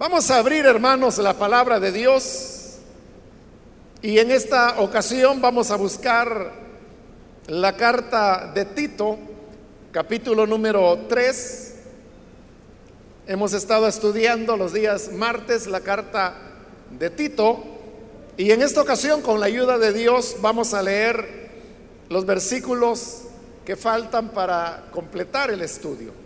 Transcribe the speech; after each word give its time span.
Vamos 0.00 0.30
a 0.30 0.38
abrir, 0.38 0.64
hermanos, 0.64 1.18
la 1.18 1.34
palabra 1.34 1.78
de 1.78 1.92
Dios 1.92 2.78
y 4.00 4.18
en 4.18 4.30
esta 4.30 4.80
ocasión 4.80 5.42
vamos 5.42 5.70
a 5.70 5.76
buscar 5.76 6.52
la 7.46 7.76
carta 7.76 8.50
de 8.54 8.64
Tito, 8.64 9.18
capítulo 9.92 10.46
número 10.46 11.00
3. 11.06 11.74
Hemos 13.26 13.52
estado 13.52 13.86
estudiando 13.86 14.56
los 14.56 14.72
días 14.72 15.12
martes 15.12 15.66
la 15.66 15.80
carta 15.80 16.32
de 16.98 17.10
Tito 17.10 17.62
y 18.38 18.52
en 18.52 18.62
esta 18.62 18.80
ocasión 18.80 19.20
con 19.20 19.38
la 19.38 19.44
ayuda 19.44 19.76
de 19.76 19.92
Dios 19.92 20.36
vamos 20.40 20.72
a 20.72 20.82
leer 20.82 21.50
los 22.08 22.24
versículos 22.24 23.24
que 23.66 23.76
faltan 23.76 24.30
para 24.30 24.84
completar 24.92 25.50
el 25.50 25.60
estudio. 25.60 26.19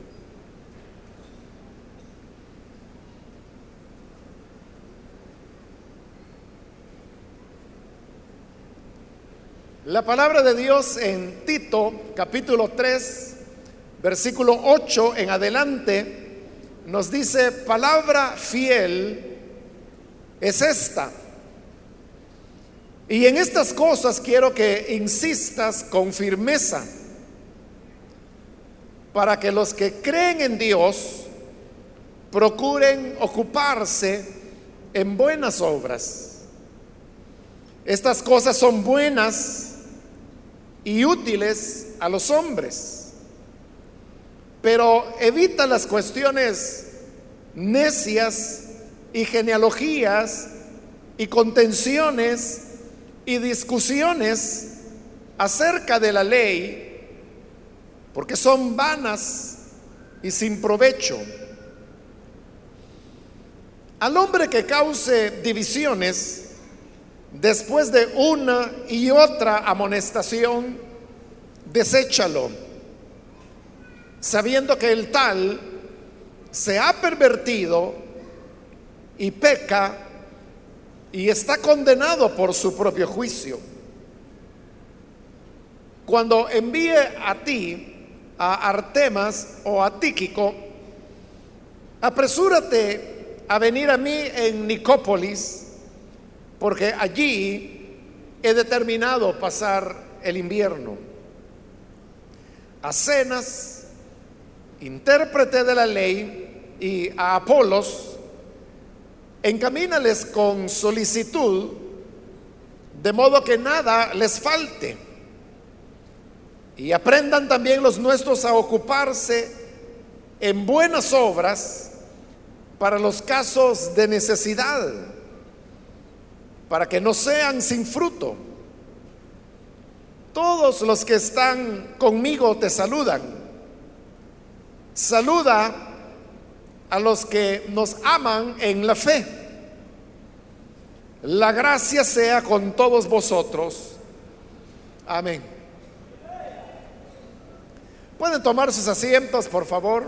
La 9.87 10.01
palabra 10.01 10.41
de 10.41 10.55
Dios 10.55 10.97
en 10.97 11.45
Tito 11.45 11.93
capítulo 12.17 12.71
3, 12.71 13.35
versículo 14.03 14.59
8 14.65 15.15
en 15.19 15.29
adelante, 15.29 16.39
nos 16.87 17.11
dice, 17.11 17.53
palabra 17.53 18.33
fiel 18.35 19.37
es 20.41 20.63
esta. 20.63 21.11
Y 23.11 23.27
en 23.27 23.37
estas 23.37 23.75
cosas 23.75 24.23
quiero 24.23 24.55
que 24.55 24.87
insistas 24.89 25.85
con 25.85 26.15
firmeza, 26.15 26.83
para 29.13 29.39
que 29.39 29.53
los 29.53 29.75
que 29.75 30.01
creen 30.01 30.41
en 30.41 30.57
Dios 30.57 31.25
procuren 32.33 33.17
ocuparse 33.21 34.25
en 34.95 35.15
buenas 35.19 35.61
obras. 35.61 36.31
Estas 37.85 38.23
cosas 38.23 38.57
son 38.57 38.83
buenas 38.83 39.74
y 40.85 41.05
útiles 41.05 41.95
a 41.99 42.09
los 42.09 42.31
hombres. 42.31 43.13
Pero 44.63 45.15
evita 45.21 45.67
las 45.67 45.87
cuestiones 45.87 46.87
necias 47.55 48.63
y 49.13 49.25
genealogías 49.25 50.49
y 51.17 51.27
contenciones 51.27 52.63
y 53.25 53.39
discusiones 53.39 54.69
acerca 55.39 55.99
de 55.99 56.13
la 56.13 56.25
ley, 56.25 57.09
porque 58.13 58.37
son 58.37 58.77
vanas 58.77 59.59
y 60.23 60.31
sin 60.31 60.61
provecho. 60.61 61.19
Al 64.01 64.17
hombre 64.17 64.49
que 64.49 64.67
cause 64.67 65.43
divisiones, 65.43 66.44
después 67.41 67.91
de 67.91 68.07
una 68.15 68.71
y 68.89 69.11
otra 69.11 69.59
amonestación, 69.59 70.79
deséchalo, 71.71 72.51
sabiendo 74.21 74.79
que 74.79 74.93
el 74.93 75.11
tal 75.11 75.61
se 76.51 76.79
ha 76.79 76.93
pervertido 77.01 77.95
y 79.19 79.31
peca 79.33 79.99
y 81.13 81.29
está 81.29 81.59
condenado 81.59 82.35
por 82.35 82.55
su 82.55 82.77
propio 82.77 83.07
juicio. 83.07 83.59
Cuando 86.07 86.49
envíe 86.49 86.93
a 86.93 87.35
ti, 87.45 87.95
a 88.39 88.69
Artemas 88.69 89.59
o 89.65 89.83
a 89.83 89.99
Tíquico, 89.99 90.55
apresúrate 92.01 93.37
a 93.49 93.59
venir 93.59 93.91
a 93.91 93.97
mí 93.97 94.13
en 94.13 94.67
Nicópolis, 94.67 95.64
porque 96.65 96.95
allí 96.99 97.95
he 98.43 98.55
determinado 98.55 99.39
pasar 99.39 99.95
el 100.23 100.39
invierno. 100.39 100.97
A 102.81 102.91
Cenas, 102.91 103.89
intérprete 104.81 105.63
de 105.63 105.75
la 105.75 105.85
ley, 105.85 106.75
y 106.81 107.11
a 107.19 107.37
Apolos, 107.37 108.17
encamínales 109.43 110.25
con 110.25 110.71
solicitud, 110.71 111.73
de 113.03 113.13
modo 113.13 113.45
que 113.45 113.59
nada 113.59 114.15
les 114.15 114.41
falte. 114.41 114.97
Y 116.79 116.93
aprendan 116.93 117.47
también 117.47 117.83
los 117.83 117.99
nuestros 117.99 118.43
a 118.47 118.55
ocuparse 118.55 119.53
en 120.41 120.65
buenas 120.65 121.13
obras 121.13 121.91
para 122.79 122.99
los 122.99 123.21
casos 123.21 123.95
de 123.95 124.09
necesidad 124.09 125.13
para 126.75 126.89
que 126.89 127.01
no 127.01 127.15
sean 127.15 127.63
sin 127.63 127.87
fruto. 127.87 128.35
Todos 130.33 130.81
los 130.81 131.05
que 131.05 131.15
están 131.15 131.95
conmigo 131.99 132.57
te 132.57 132.69
saludan. 132.69 133.23
Saluda 134.93 135.73
a 136.91 136.99
los 136.99 137.27
que 137.27 137.65
nos 137.69 137.99
aman 138.03 138.57
en 138.59 138.85
la 138.89 138.97
fe. 138.97 139.25
La 141.23 141.53
gracia 141.53 142.03
sea 142.03 142.43
con 142.43 142.73
todos 142.73 143.09
vosotros. 143.09 143.93
Amén. 145.07 145.45
Pueden 148.19 148.43
tomar 148.43 148.73
sus 148.73 148.89
asientos, 148.89 149.47
por 149.47 149.65
favor. 149.65 150.07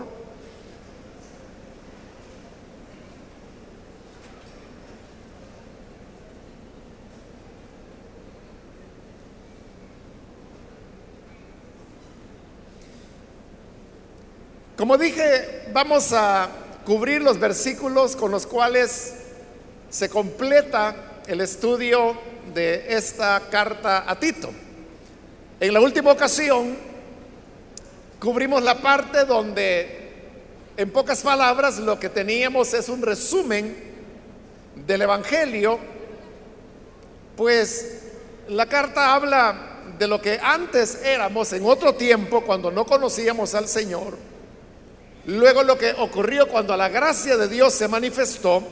Como 14.77 14.95
dije, 14.95 15.63
vamos 15.73 16.13
a 16.13 16.49
cubrir 16.85 17.23
los 17.23 17.39
versículos 17.39 18.15
con 18.15 18.29
los 18.29 18.45
cuales 18.45 19.15
se 19.89 20.07
completa 20.07 21.23
el 21.25 21.41
estudio 21.41 22.15
de 22.53 22.85
esta 22.87 23.41
carta 23.49 24.03
a 24.07 24.19
Tito. 24.19 24.51
En 25.59 25.73
la 25.73 25.81
última 25.81 26.11
ocasión 26.11 26.77
cubrimos 28.19 28.61
la 28.61 28.79
parte 28.79 29.25
donde, 29.25 30.11
en 30.77 30.91
pocas 30.91 31.23
palabras, 31.23 31.79
lo 31.79 31.99
que 31.99 32.09
teníamos 32.09 32.75
es 32.75 32.87
un 32.87 33.01
resumen 33.01 33.75
del 34.75 35.01
Evangelio, 35.01 35.79
pues 37.35 38.03
la 38.47 38.67
carta 38.67 39.15
habla 39.15 39.55
de 39.97 40.05
lo 40.05 40.21
que 40.21 40.39
antes 40.39 41.01
éramos 41.03 41.51
en 41.53 41.65
otro 41.65 41.95
tiempo, 41.95 42.41
cuando 42.41 42.69
no 42.69 42.85
conocíamos 42.85 43.55
al 43.55 43.67
Señor 43.67 44.36
Luego 45.27 45.61
lo 45.61 45.77
que 45.77 45.91
ocurrió 45.91 46.47
cuando 46.47 46.75
la 46.77 46.87
gracia 46.87 47.35
de 47.35 47.49
Dios 47.49 47.73
se 47.73 47.89
manifestó 47.89 48.63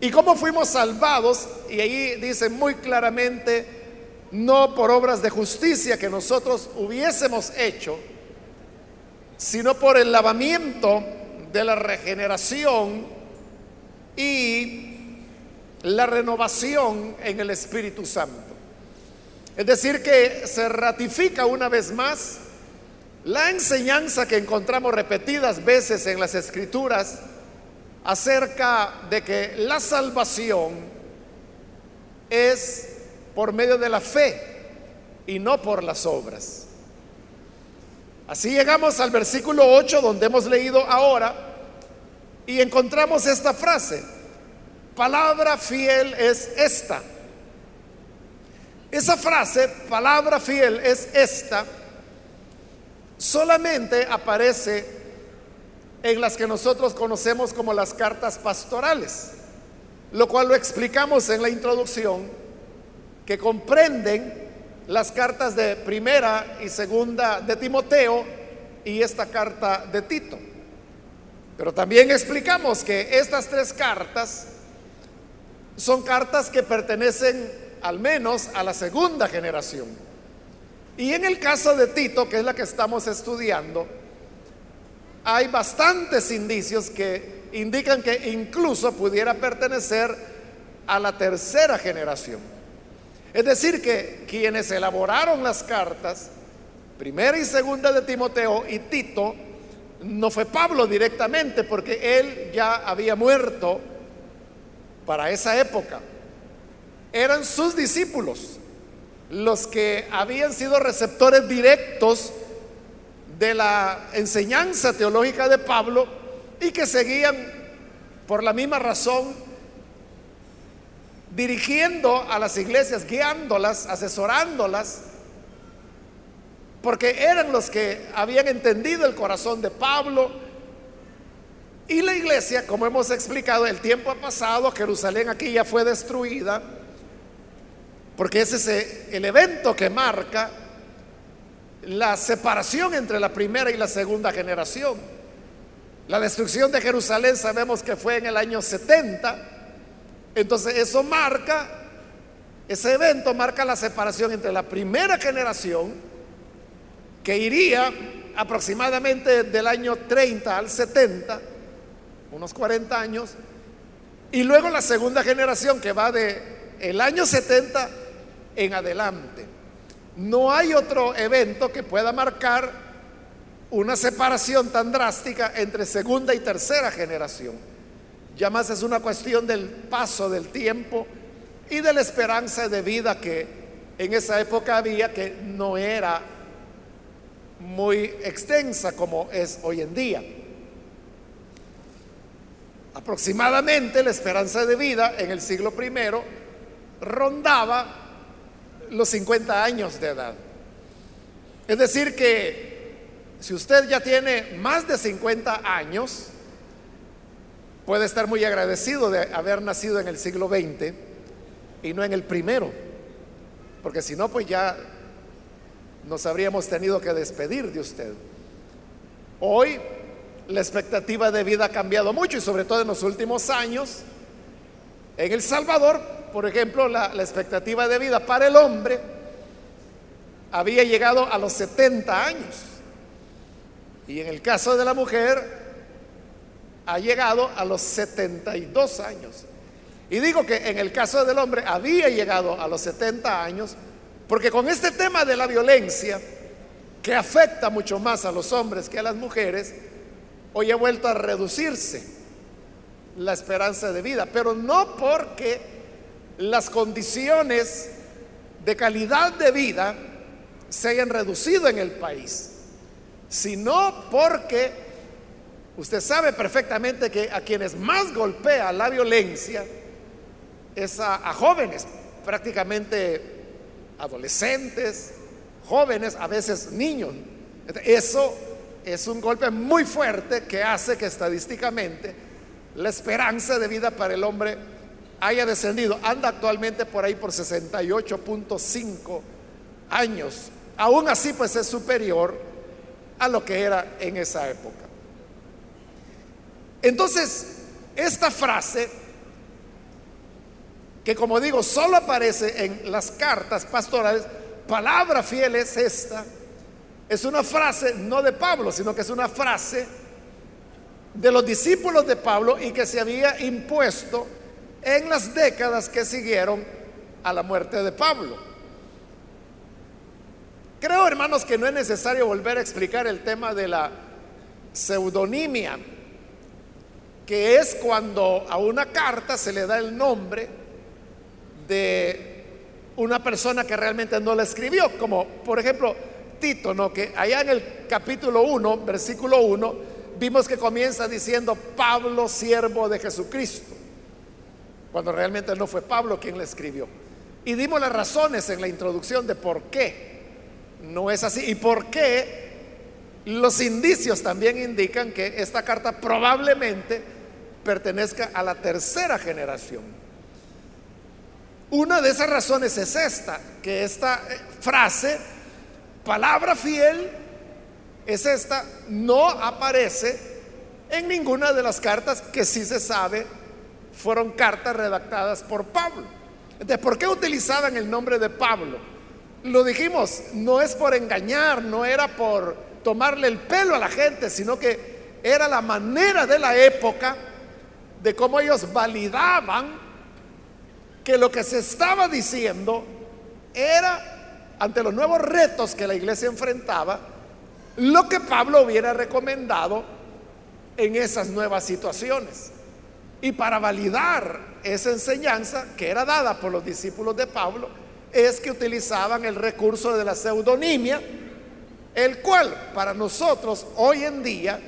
y 0.00 0.10
cómo 0.10 0.36
fuimos 0.36 0.68
salvados, 0.68 1.48
y 1.70 1.80
ahí 1.80 2.20
dice 2.20 2.50
muy 2.50 2.74
claramente, 2.74 3.66
no 4.32 4.74
por 4.74 4.90
obras 4.90 5.22
de 5.22 5.30
justicia 5.30 5.98
que 5.98 6.10
nosotros 6.10 6.68
hubiésemos 6.76 7.52
hecho, 7.56 7.98
sino 9.38 9.78
por 9.78 9.96
el 9.96 10.12
lavamiento 10.12 11.02
de 11.52 11.64
la 11.64 11.74
regeneración 11.74 13.06
y 14.14 15.24
la 15.84 16.04
renovación 16.04 17.16
en 17.24 17.40
el 17.40 17.48
Espíritu 17.48 18.04
Santo. 18.04 18.54
Es 19.56 19.64
decir, 19.64 20.02
que 20.02 20.46
se 20.46 20.68
ratifica 20.68 21.46
una 21.46 21.70
vez 21.70 21.92
más 21.92 22.40
la 23.28 23.50
enseñanza 23.50 24.26
que 24.26 24.38
encontramos 24.38 24.94
repetidas 24.94 25.62
veces 25.62 26.06
en 26.06 26.18
las 26.18 26.34
escrituras 26.34 27.18
acerca 28.02 29.02
de 29.10 29.22
que 29.22 29.54
la 29.58 29.80
salvación 29.80 30.72
es 32.30 32.88
por 33.34 33.52
medio 33.52 33.76
de 33.76 33.90
la 33.90 34.00
fe 34.00 34.40
y 35.26 35.38
no 35.38 35.60
por 35.60 35.84
las 35.84 36.06
obras. 36.06 36.68
Así 38.28 38.50
llegamos 38.50 38.98
al 38.98 39.10
versículo 39.10 39.74
8 39.74 40.00
donde 40.00 40.24
hemos 40.24 40.46
leído 40.46 40.82
ahora 40.86 41.34
y 42.46 42.62
encontramos 42.62 43.26
esta 43.26 43.52
frase, 43.52 44.02
palabra 44.96 45.58
fiel 45.58 46.14
es 46.14 46.48
esta. 46.56 47.02
Esa 48.90 49.18
frase, 49.18 49.68
palabra 49.86 50.40
fiel 50.40 50.78
es 50.78 51.10
esta, 51.12 51.66
solamente 53.18 54.06
aparece 54.08 54.86
en 56.02 56.20
las 56.20 56.36
que 56.36 56.46
nosotros 56.46 56.94
conocemos 56.94 57.52
como 57.52 57.74
las 57.74 57.92
cartas 57.92 58.38
pastorales, 58.38 59.32
lo 60.12 60.28
cual 60.28 60.48
lo 60.48 60.54
explicamos 60.54 61.28
en 61.28 61.42
la 61.42 61.48
introducción, 61.48 62.28
que 63.26 63.36
comprenden 63.36 64.48
las 64.86 65.12
cartas 65.12 65.54
de 65.54 65.76
primera 65.76 66.58
y 66.64 66.68
segunda 66.68 67.40
de 67.40 67.56
Timoteo 67.56 68.24
y 68.84 69.02
esta 69.02 69.26
carta 69.26 69.84
de 69.92 70.00
Tito. 70.00 70.38
Pero 71.58 71.74
también 71.74 72.10
explicamos 72.10 72.84
que 72.84 73.18
estas 73.18 73.48
tres 73.48 73.72
cartas 73.72 74.46
son 75.76 76.02
cartas 76.02 76.48
que 76.48 76.62
pertenecen 76.62 77.52
al 77.82 77.98
menos 77.98 78.48
a 78.54 78.62
la 78.62 78.72
segunda 78.72 79.28
generación. 79.28 80.07
Y 80.98 81.14
en 81.14 81.24
el 81.24 81.38
caso 81.38 81.76
de 81.76 81.86
Tito, 81.86 82.28
que 82.28 82.38
es 82.38 82.44
la 82.44 82.54
que 82.54 82.62
estamos 82.62 83.06
estudiando, 83.06 83.86
hay 85.22 85.46
bastantes 85.46 86.32
indicios 86.32 86.90
que 86.90 87.44
indican 87.52 88.02
que 88.02 88.28
incluso 88.30 88.92
pudiera 88.92 89.34
pertenecer 89.34 90.12
a 90.88 90.98
la 90.98 91.16
tercera 91.16 91.78
generación. 91.78 92.40
Es 93.32 93.44
decir, 93.44 93.80
que 93.80 94.24
quienes 94.26 94.72
elaboraron 94.72 95.44
las 95.44 95.62
cartas, 95.62 96.30
primera 96.98 97.38
y 97.38 97.44
segunda 97.44 97.92
de 97.92 98.02
Timoteo 98.02 98.64
y 98.68 98.80
Tito, 98.80 99.36
no 100.02 100.30
fue 100.32 100.46
Pablo 100.46 100.88
directamente, 100.88 101.62
porque 101.62 102.18
él 102.18 102.50
ya 102.52 102.74
había 102.74 103.14
muerto 103.14 103.80
para 105.06 105.30
esa 105.30 105.60
época. 105.60 106.00
Eran 107.12 107.44
sus 107.44 107.76
discípulos 107.76 108.58
los 109.30 109.66
que 109.66 110.08
habían 110.10 110.52
sido 110.52 110.78
receptores 110.80 111.48
directos 111.48 112.32
de 113.38 113.54
la 113.54 114.08
enseñanza 114.14 114.92
teológica 114.92 115.48
de 115.48 115.58
Pablo 115.58 116.06
y 116.60 116.70
que 116.72 116.86
seguían 116.86 117.36
por 118.26 118.42
la 118.42 118.52
misma 118.52 118.78
razón 118.78 119.34
dirigiendo 121.34 122.22
a 122.30 122.38
las 122.38 122.56
iglesias, 122.56 123.06
guiándolas, 123.06 123.86
asesorándolas 123.86 125.02
porque 126.82 127.22
eran 127.24 127.52
los 127.52 127.70
que 127.70 128.08
habían 128.14 128.48
entendido 128.48 129.06
el 129.06 129.14
corazón 129.14 129.60
de 129.60 129.70
Pablo. 129.70 130.30
Y 131.88 132.02
la 132.02 132.14
iglesia, 132.14 132.66
como 132.66 132.86
hemos 132.86 133.10
explicado, 133.10 133.66
el 133.66 133.80
tiempo 133.80 134.10
ha 134.10 134.14
pasado, 134.14 134.70
Jerusalén 134.70 135.28
aquí 135.28 135.52
ya 135.52 135.64
fue 135.64 135.84
destruida, 135.84 136.62
porque 138.18 138.40
ese 138.40 138.56
es 138.56 139.14
el 139.14 139.24
evento 139.24 139.76
que 139.76 139.88
marca 139.88 140.50
la 141.82 142.16
separación 142.16 142.92
entre 142.94 143.20
la 143.20 143.32
primera 143.32 143.70
y 143.70 143.76
la 143.76 143.86
segunda 143.86 144.32
generación. 144.32 144.96
La 146.08 146.18
destrucción 146.18 146.72
de 146.72 146.80
Jerusalén 146.80 147.36
sabemos 147.36 147.80
que 147.80 147.94
fue 147.94 148.16
en 148.16 148.26
el 148.26 148.36
año 148.36 148.60
70, 148.60 149.38
entonces 150.34 150.78
eso 150.78 151.04
marca, 151.04 151.68
ese 152.66 152.94
evento 152.94 153.34
marca 153.34 153.64
la 153.64 153.76
separación 153.76 154.32
entre 154.32 154.50
la 154.50 154.64
primera 154.64 155.16
generación 155.18 155.94
que 157.22 157.38
iría 157.38 157.92
aproximadamente 158.34 159.44
del 159.44 159.68
año 159.68 159.94
30 159.94 160.58
al 160.58 160.68
70, 160.68 161.40
unos 162.32 162.52
40 162.52 163.00
años, 163.00 163.30
y 164.32 164.42
luego 164.42 164.70
la 164.70 164.82
segunda 164.82 165.22
generación 165.22 165.80
que 165.80 165.92
va 165.92 166.10
de 166.10 166.58
el 166.80 167.00
año 167.00 167.24
70 167.24 168.06
en 168.58 168.74
adelante. 168.74 169.46
No 170.16 170.52
hay 170.52 170.74
otro 170.74 171.14
evento 171.14 171.70
que 171.70 171.84
pueda 171.84 172.12
marcar 172.12 172.70
una 173.70 173.94
separación 173.94 174.70
tan 174.70 174.90
drástica 174.90 175.52
entre 175.54 175.86
segunda 175.86 176.34
y 176.34 176.40
tercera 176.40 176.90
generación. 176.90 177.54
Ya 178.36 178.50
más 178.50 178.68
es 178.70 178.82
una 178.82 178.98
cuestión 178.98 179.46
del 179.46 179.68
paso 179.68 180.28
del 180.28 180.48
tiempo 180.48 181.06
y 181.70 181.80
de 181.80 181.92
la 181.92 182.00
esperanza 182.00 182.68
de 182.68 182.82
vida 182.82 183.20
que 183.20 183.46
en 183.96 184.12
esa 184.12 184.40
época 184.40 184.76
había, 184.76 185.12
que 185.14 185.36
no 185.40 185.76
era 185.76 186.20
muy 187.60 188.04
extensa 188.24 188.92
como 188.92 189.28
es 189.30 189.60
hoy 189.62 189.82
en 189.82 189.94
día. 189.94 190.22
Aproximadamente 192.94 194.02
la 194.02 194.10
esperanza 194.10 194.66
de 194.66 194.74
vida 194.74 195.14
en 195.16 195.30
el 195.30 195.40
siglo 195.40 195.72
I 195.80 195.90
rondaba 197.00 198.07
los 198.90 199.08
50 199.08 199.64
años 199.64 200.00
de 200.00 200.08
edad. 200.08 200.34
Es 201.66 201.78
decir, 201.78 202.14
que 202.14 202.96
si 203.40 203.54
usted 203.54 203.88
ya 203.88 204.00
tiene 204.00 204.56
más 204.58 204.88
de 204.88 204.98
50 204.98 205.60
años, 205.64 206.28
puede 207.86 208.06
estar 208.06 208.26
muy 208.26 208.44
agradecido 208.44 209.10
de 209.10 209.32
haber 209.34 209.62
nacido 209.62 210.00
en 210.00 210.08
el 210.08 210.18
siglo 210.18 210.48
XX 210.48 210.92
y 211.82 211.94
no 211.94 212.02
en 212.04 212.12
el 212.12 212.22
primero, 212.22 212.72
porque 213.82 214.02
si 214.02 214.16
no, 214.16 214.28
pues 214.28 214.46
ya 214.46 214.76
nos 216.08 216.26
habríamos 216.26 216.66
tenido 216.68 217.00
que 217.00 217.12
despedir 217.12 217.70
de 217.70 217.80
usted. 217.80 218.12
Hoy 219.40 219.78
la 220.48 220.60
expectativa 220.60 221.30
de 221.30 221.44
vida 221.44 221.66
ha 221.66 221.68
cambiado 221.68 222.12
mucho 222.12 222.38
y 222.38 222.40
sobre 222.40 222.64
todo 222.64 222.82
en 222.82 222.88
los 222.88 223.02
últimos 223.02 223.50
años. 223.50 224.00
En 225.16 225.32
El 225.32 225.42
Salvador, 225.42 226.00
por 226.32 226.46
ejemplo, 226.46 226.88
la, 226.88 227.12
expectativa 227.14 227.88
de 227.88 227.98
vida 227.98 228.20
para 228.20 228.46
el 228.46 228.56
hombre 228.56 228.98
había 230.52 230.84
llegado 230.84 231.30
a 231.30 231.38
los 231.38 231.52
70 231.52 232.26
años. 232.26 232.56
Y 234.06 234.20
en 234.20 234.28
el 234.28 234.40
caso 234.40 234.76
de 234.76 234.84
la 234.84 234.94
mujer, 234.94 235.68
ha 236.86 236.98
llegado 236.98 237.50
a 237.54 237.64
los 237.64 237.82
72 237.82 239.00
años. 239.00 239.44
Y 240.10 240.20
digo 240.20 240.46
que 240.46 240.68
en 240.68 240.78
el 240.78 240.90
caso 240.92 241.24
del 241.24 241.38
hombre 241.38 241.62
había 241.66 242.08
llegado 242.08 242.58
a 242.58 242.66
los 242.66 242.80
70 242.80 243.44
años 243.44 243.76
porque 244.28 244.50
con 244.50 244.68
este 244.68 244.90
tema 244.90 245.24
de 245.24 245.36
la 245.36 245.46
violencia, 245.46 246.20
que 247.02 247.14
afecta 247.14 247.70
mucho 247.70 247.98
más 247.98 248.26
a 248.26 248.32
los 248.32 248.52
hombres 248.52 248.88
que 248.88 248.98
a 248.98 249.02
las 249.02 249.16
mujeres, 249.16 249.74
hoy 250.52 250.70
ha 250.70 250.76
vuelto 250.76 251.08
a 251.08 251.14
reducirse 251.14 252.04
la 253.16 253.32
esperanza 253.32 253.90
de 253.90 254.02
vida, 254.02 254.26
pero 254.30 254.54
no 254.54 254.96
porque 254.96 255.77
las 256.38 256.70
condiciones 256.70 257.90
de 258.64 258.76
calidad 258.76 259.32
de 259.34 259.50
vida 259.50 259.94
se 260.68 260.88
hayan 260.88 261.08
reducido 261.08 261.68
en 261.68 261.78
el 261.78 261.92
país, 261.92 262.50
sino 263.28 264.08
porque 264.10 264.72
usted 265.76 266.00
sabe 266.00 266.32
perfectamente 266.32 267.10
que 267.10 267.30
a 267.30 267.40
quienes 267.40 267.76
más 267.76 268.14
golpea 268.14 268.72
la 268.72 268.88
violencia 268.88 269.64
es 270.74 271.00
a, 271.00 271.28
a 271.28 271.32
jóvenes, 271.32 271.86
prácticamente 272.24 273.20
adolescentes, 273.98 275.12
jóvenes, 275.66 276.16
a 276.18 276.26
veces 276.26 276.70
niños. 276.70 277.14
Eso 277.84 278.34
es 278.84 279.06
un 279.08 279.20
golpe 279.20 279.50
muy 279.50 279.84
fuerte 279.84 280.44
que 280.44 280.62
hace 280.62 280.96
que 280.96 281.06
estadísticamente 281.06 282.14
la 282.76 282.88
esperanza 282.88 283.58
de 283.58 283.66
vida 283.66 283.90
para 283.90 284.14
el 284.14 284.22
hombre 284.22 284.77
haya 285.20 285.46
descendido. 285.46 285.98
Anda 286.02 286.28
actualmente 286.28 286.86
por 286.86 287.04
ahí 287.04 287.14
por 287.14 287.30
68.5 287.30 289.20
años. 289.90 290.50
Aún 290.76 291.08
así, 291.08 291.32
pues 291.32 291.56
es 291.56 291.66
superior 291.66 292.38
a 293.18 293.28
lo 293.28 293.44
que 293.44 293.60
era 293.60 293.96
en 294.00 294.16
esa 294.16 294.48
época. 294.48 294.86
Entonces, 296.82 297.56
esta 297.96 298.30
frase 298.30 298.88
que 301.08 301.14
como 301.14 301.40
digo, 301.40 301.62
solo 301.62 301.96
aparece 301.96 302.66
en 302.66 302.92
las 302.92 303.10
cartas 303.12 303.64
pastorales, 303.64 304.24
palabra 304.66 305.22
fiel 305.22 305.56
es 305.56 305.74
esta, 305.78 306.22
es 307.08 307.24
una 307.24 307.42
frase 307.42 307.94
no 307.94 308.20
de 308.20 308.32
Pablo, 308.32 308.70
sino 308.70 308.94
que 308.94 309.00
es 309.00 309.08
una 309.08 309.26
frase 309.26 309.86
de 311.14 311.32
los 311.32 311.46
discípulos 311.46 312.06
de 312.06 312.16
Pablo 312.16 312.58
y 312.60 312.72
que 312.72 312.84
se 312.84 313.00
había 313.00 313.40
impuesto 313.40 314.26
en 314.82 315.08
las 315.08 315.34
décadas 315.34 315.88
que 315.88 316.04
siguieron 316.04 316.64
a 317.22 317.32
la 317.32 317.42
muerte 317.42 317.82
de 317.82 317.92
Pablo. 317.92 318.36
Creo, 320.80 321.06
hermanos, 321.06 321.44
que 321.44 321.58
no 321.58 321.66
es 321.66 321.72
necesario 321.72 322.26
volver 322.26 322.58
a 322.58 322.60
explicar 322.60 323.06
el 323.06 323.24
tema 323.24 323.52
de 323.52 323.66
la 323.66 323.90
pseudonimia, 324.72 325.78
que 327.26 327.56
es 327.56 327.74
cuando 327.74 328.46
a 328.48 328.58
una 328.58 328.86
carta 328.86 329.36
se 329.36 329.52
le 329.52 329.66
da 329.66 329.78
el 329.78 329.96
nombre 329.96 330.48
de 331.66 332.44
una 332.96 333.22
persona 333.22 333.64
que 333.64 333.76
realmente 333.76 334.20
no 334.20 334.34
la 334.34 334.44
escribió, 334.44 334.96
como 334.98 335.26
por 335.44 335.58
ejemplo 335.58 335.94
Tito, 336.40 336.72
¿no? 336.72 336.92
Que 336.92 337.12
allá 337.16 337.40
en 337.40 337.48
el 337.50 337.62
capítulo 337.88 338.42
1, 338.42 338.84
versículo 338.84 339.40
1, 339.40 339.74
vimos 340.18 340.46
que 340.48 340.56
comienza 340.56 341.08
diciendo 341.08 341.56
Pablo, 341.76 342.28
siervo 342.28 342.88
de 342.88 342.98
Jesucristo, 342.98 343.74
cuando 344.92 345.12
realmente 345.12 345.54
no 345.54 345.66
fue 345.66 345.82
Pablo 345.82 346.18
quien 346.18 346.38
la 346.38 346.44
escribió. 346.44 346.88
Y 347.44 347.54
dimos 347.54 347.80
las 347.80 347.92
razones 347.92 348.48
en 348.50 348.60
la 348.60 348.68
introducción 348.68 349.26
de 349.26 349.34
por 349.34 349.62
qué 349.64 350.18
no 350.82 351.10
es 351.10 351.24
así 351.24 351.44
y 351.50 351.54
por 351.54 351.86
qué 351.86 352.48
los 353.24 353.60
indicios 353.60 354.22
también 354.22 354.58
indican 354.58 355.12
que 355.12 355.40
esta 355.42 355.62
carta 355.62 356.00
probablemente 356.00 357.02
pertenezca 357.64 358.30
a 358.32 358.42
la 358.42 358.54
tercera 358.54 359.18
generación. 359.18 359.82
Una 361.70 362.00
de 362.00 362.10
esas 362.10 362.30
razones 362.30 362.78
es 362.78 362.96
esta, 362.96 363.38
que 363.62 363.84
esta 363.84 364.22
eh, 364.30 364.40
frase, 364.60 365.18
palabra 366.02 366.56
fiel, 366.56 367.10
es 368.06 368.24
esta, 368.24 368.64
no 368.88 369.28
aparece 369.28 370.18
en 370.88 371.08
ninguna 371.08 371.52
de 371.52 371.62
las 371.62 371.78
cartas 371.78 372.22
que 372.22 372.46
sí 372.46 372.64
se 372.64 372.80
sabe 372.80 373.26
fueron 373.98 374.30
cartas 374.30 374.76
redactadas 374.76 375.42
por 375.42 375.64
Pablo. 375.64 376.04
Entonces, 376.52 376.78
¿por 376.78 376.96
qué 376.96 377.08
utilizaban 377.08 377.76
el 377.76 377.90
nombre 377.90 378.18
de 378.18 378.30
Pablo? 378.30 378.78
Lo 379.42 379.64
dijimos, 379.64 380.22
no 380.34 380.60
es 380.60 380.74
por 380.76 380.94
engañar, 380.94 381.62
no 381.62 381.84
era 381.84 382.08
por 382.08 382.56
tomarle 382.84 383.26
el 383.26 383.38
pelo 383.38 383.74
a 383.74 383.78
la 383.78 383.88
gente, 383.88 384.30
sino 384.30 384.58
que 384.58 385.18
era 385.22 385.48
la 385.48 385.60
manera 385.60 386.26
de 386.26 386.38
la 386.38 386.56
época 386.56 387.16
de 388.00 388.14
cómo 388.14 388.38
ellos 388.38 388.72
validaban 388.72 389.66
que 391.02 391.18
lo 391.18 391.30
que 391.30 391.42
se 391.42 391.58
estaba 391.58 392.06
diciendo 392.06 392.84
era, 393.52 394.54
ante 394.60 394.82
los 394.82 394.94
nuevos 394.94 395.20
retos 395.20 395.74
que 395.74 395.88
la 395.88 395.94
iglesia 395.94 396.28
enfrentaba, 396.28 397.00
lo 397.76 398.08
que 398.08 398.20
Pablo 398.20 398.62
hubiera 398.62 398.92
recomendado 398.92 399.82
en 400.76 400.94
esas 400.94 401.28
nuevas 401.28 401.64
situaciones. 401.64 402.52
Y 403.20 403.32
para 403.32 403.58
validar 403.58 404.58
esa 404.62 404.90
enseñanza 404.90 405.66
que 405.76 405.88
era 405.88 406.04
dada 406.04 406.38
por 406.38 406.52
los 406.52 406.64
discípulos 406.64 407.16
de 407.16 407.26
Pablo, 407.26 407.68
es 408.12 408.40
que 408.40 408.50
utilizaban 408.50 409.24
el 409.24 409.34
recurso 409.34 409.96
de 409.96 410.04
la 410.04 410.14
pseudonimia, 410.14 411.00
el 411.94 412.18
cual 412.20 412.70
para 412.74 412.94
nosotros 412.94 413.66
hoy 413.76 414.04
en 414.04 414.22
día 414.22 414.60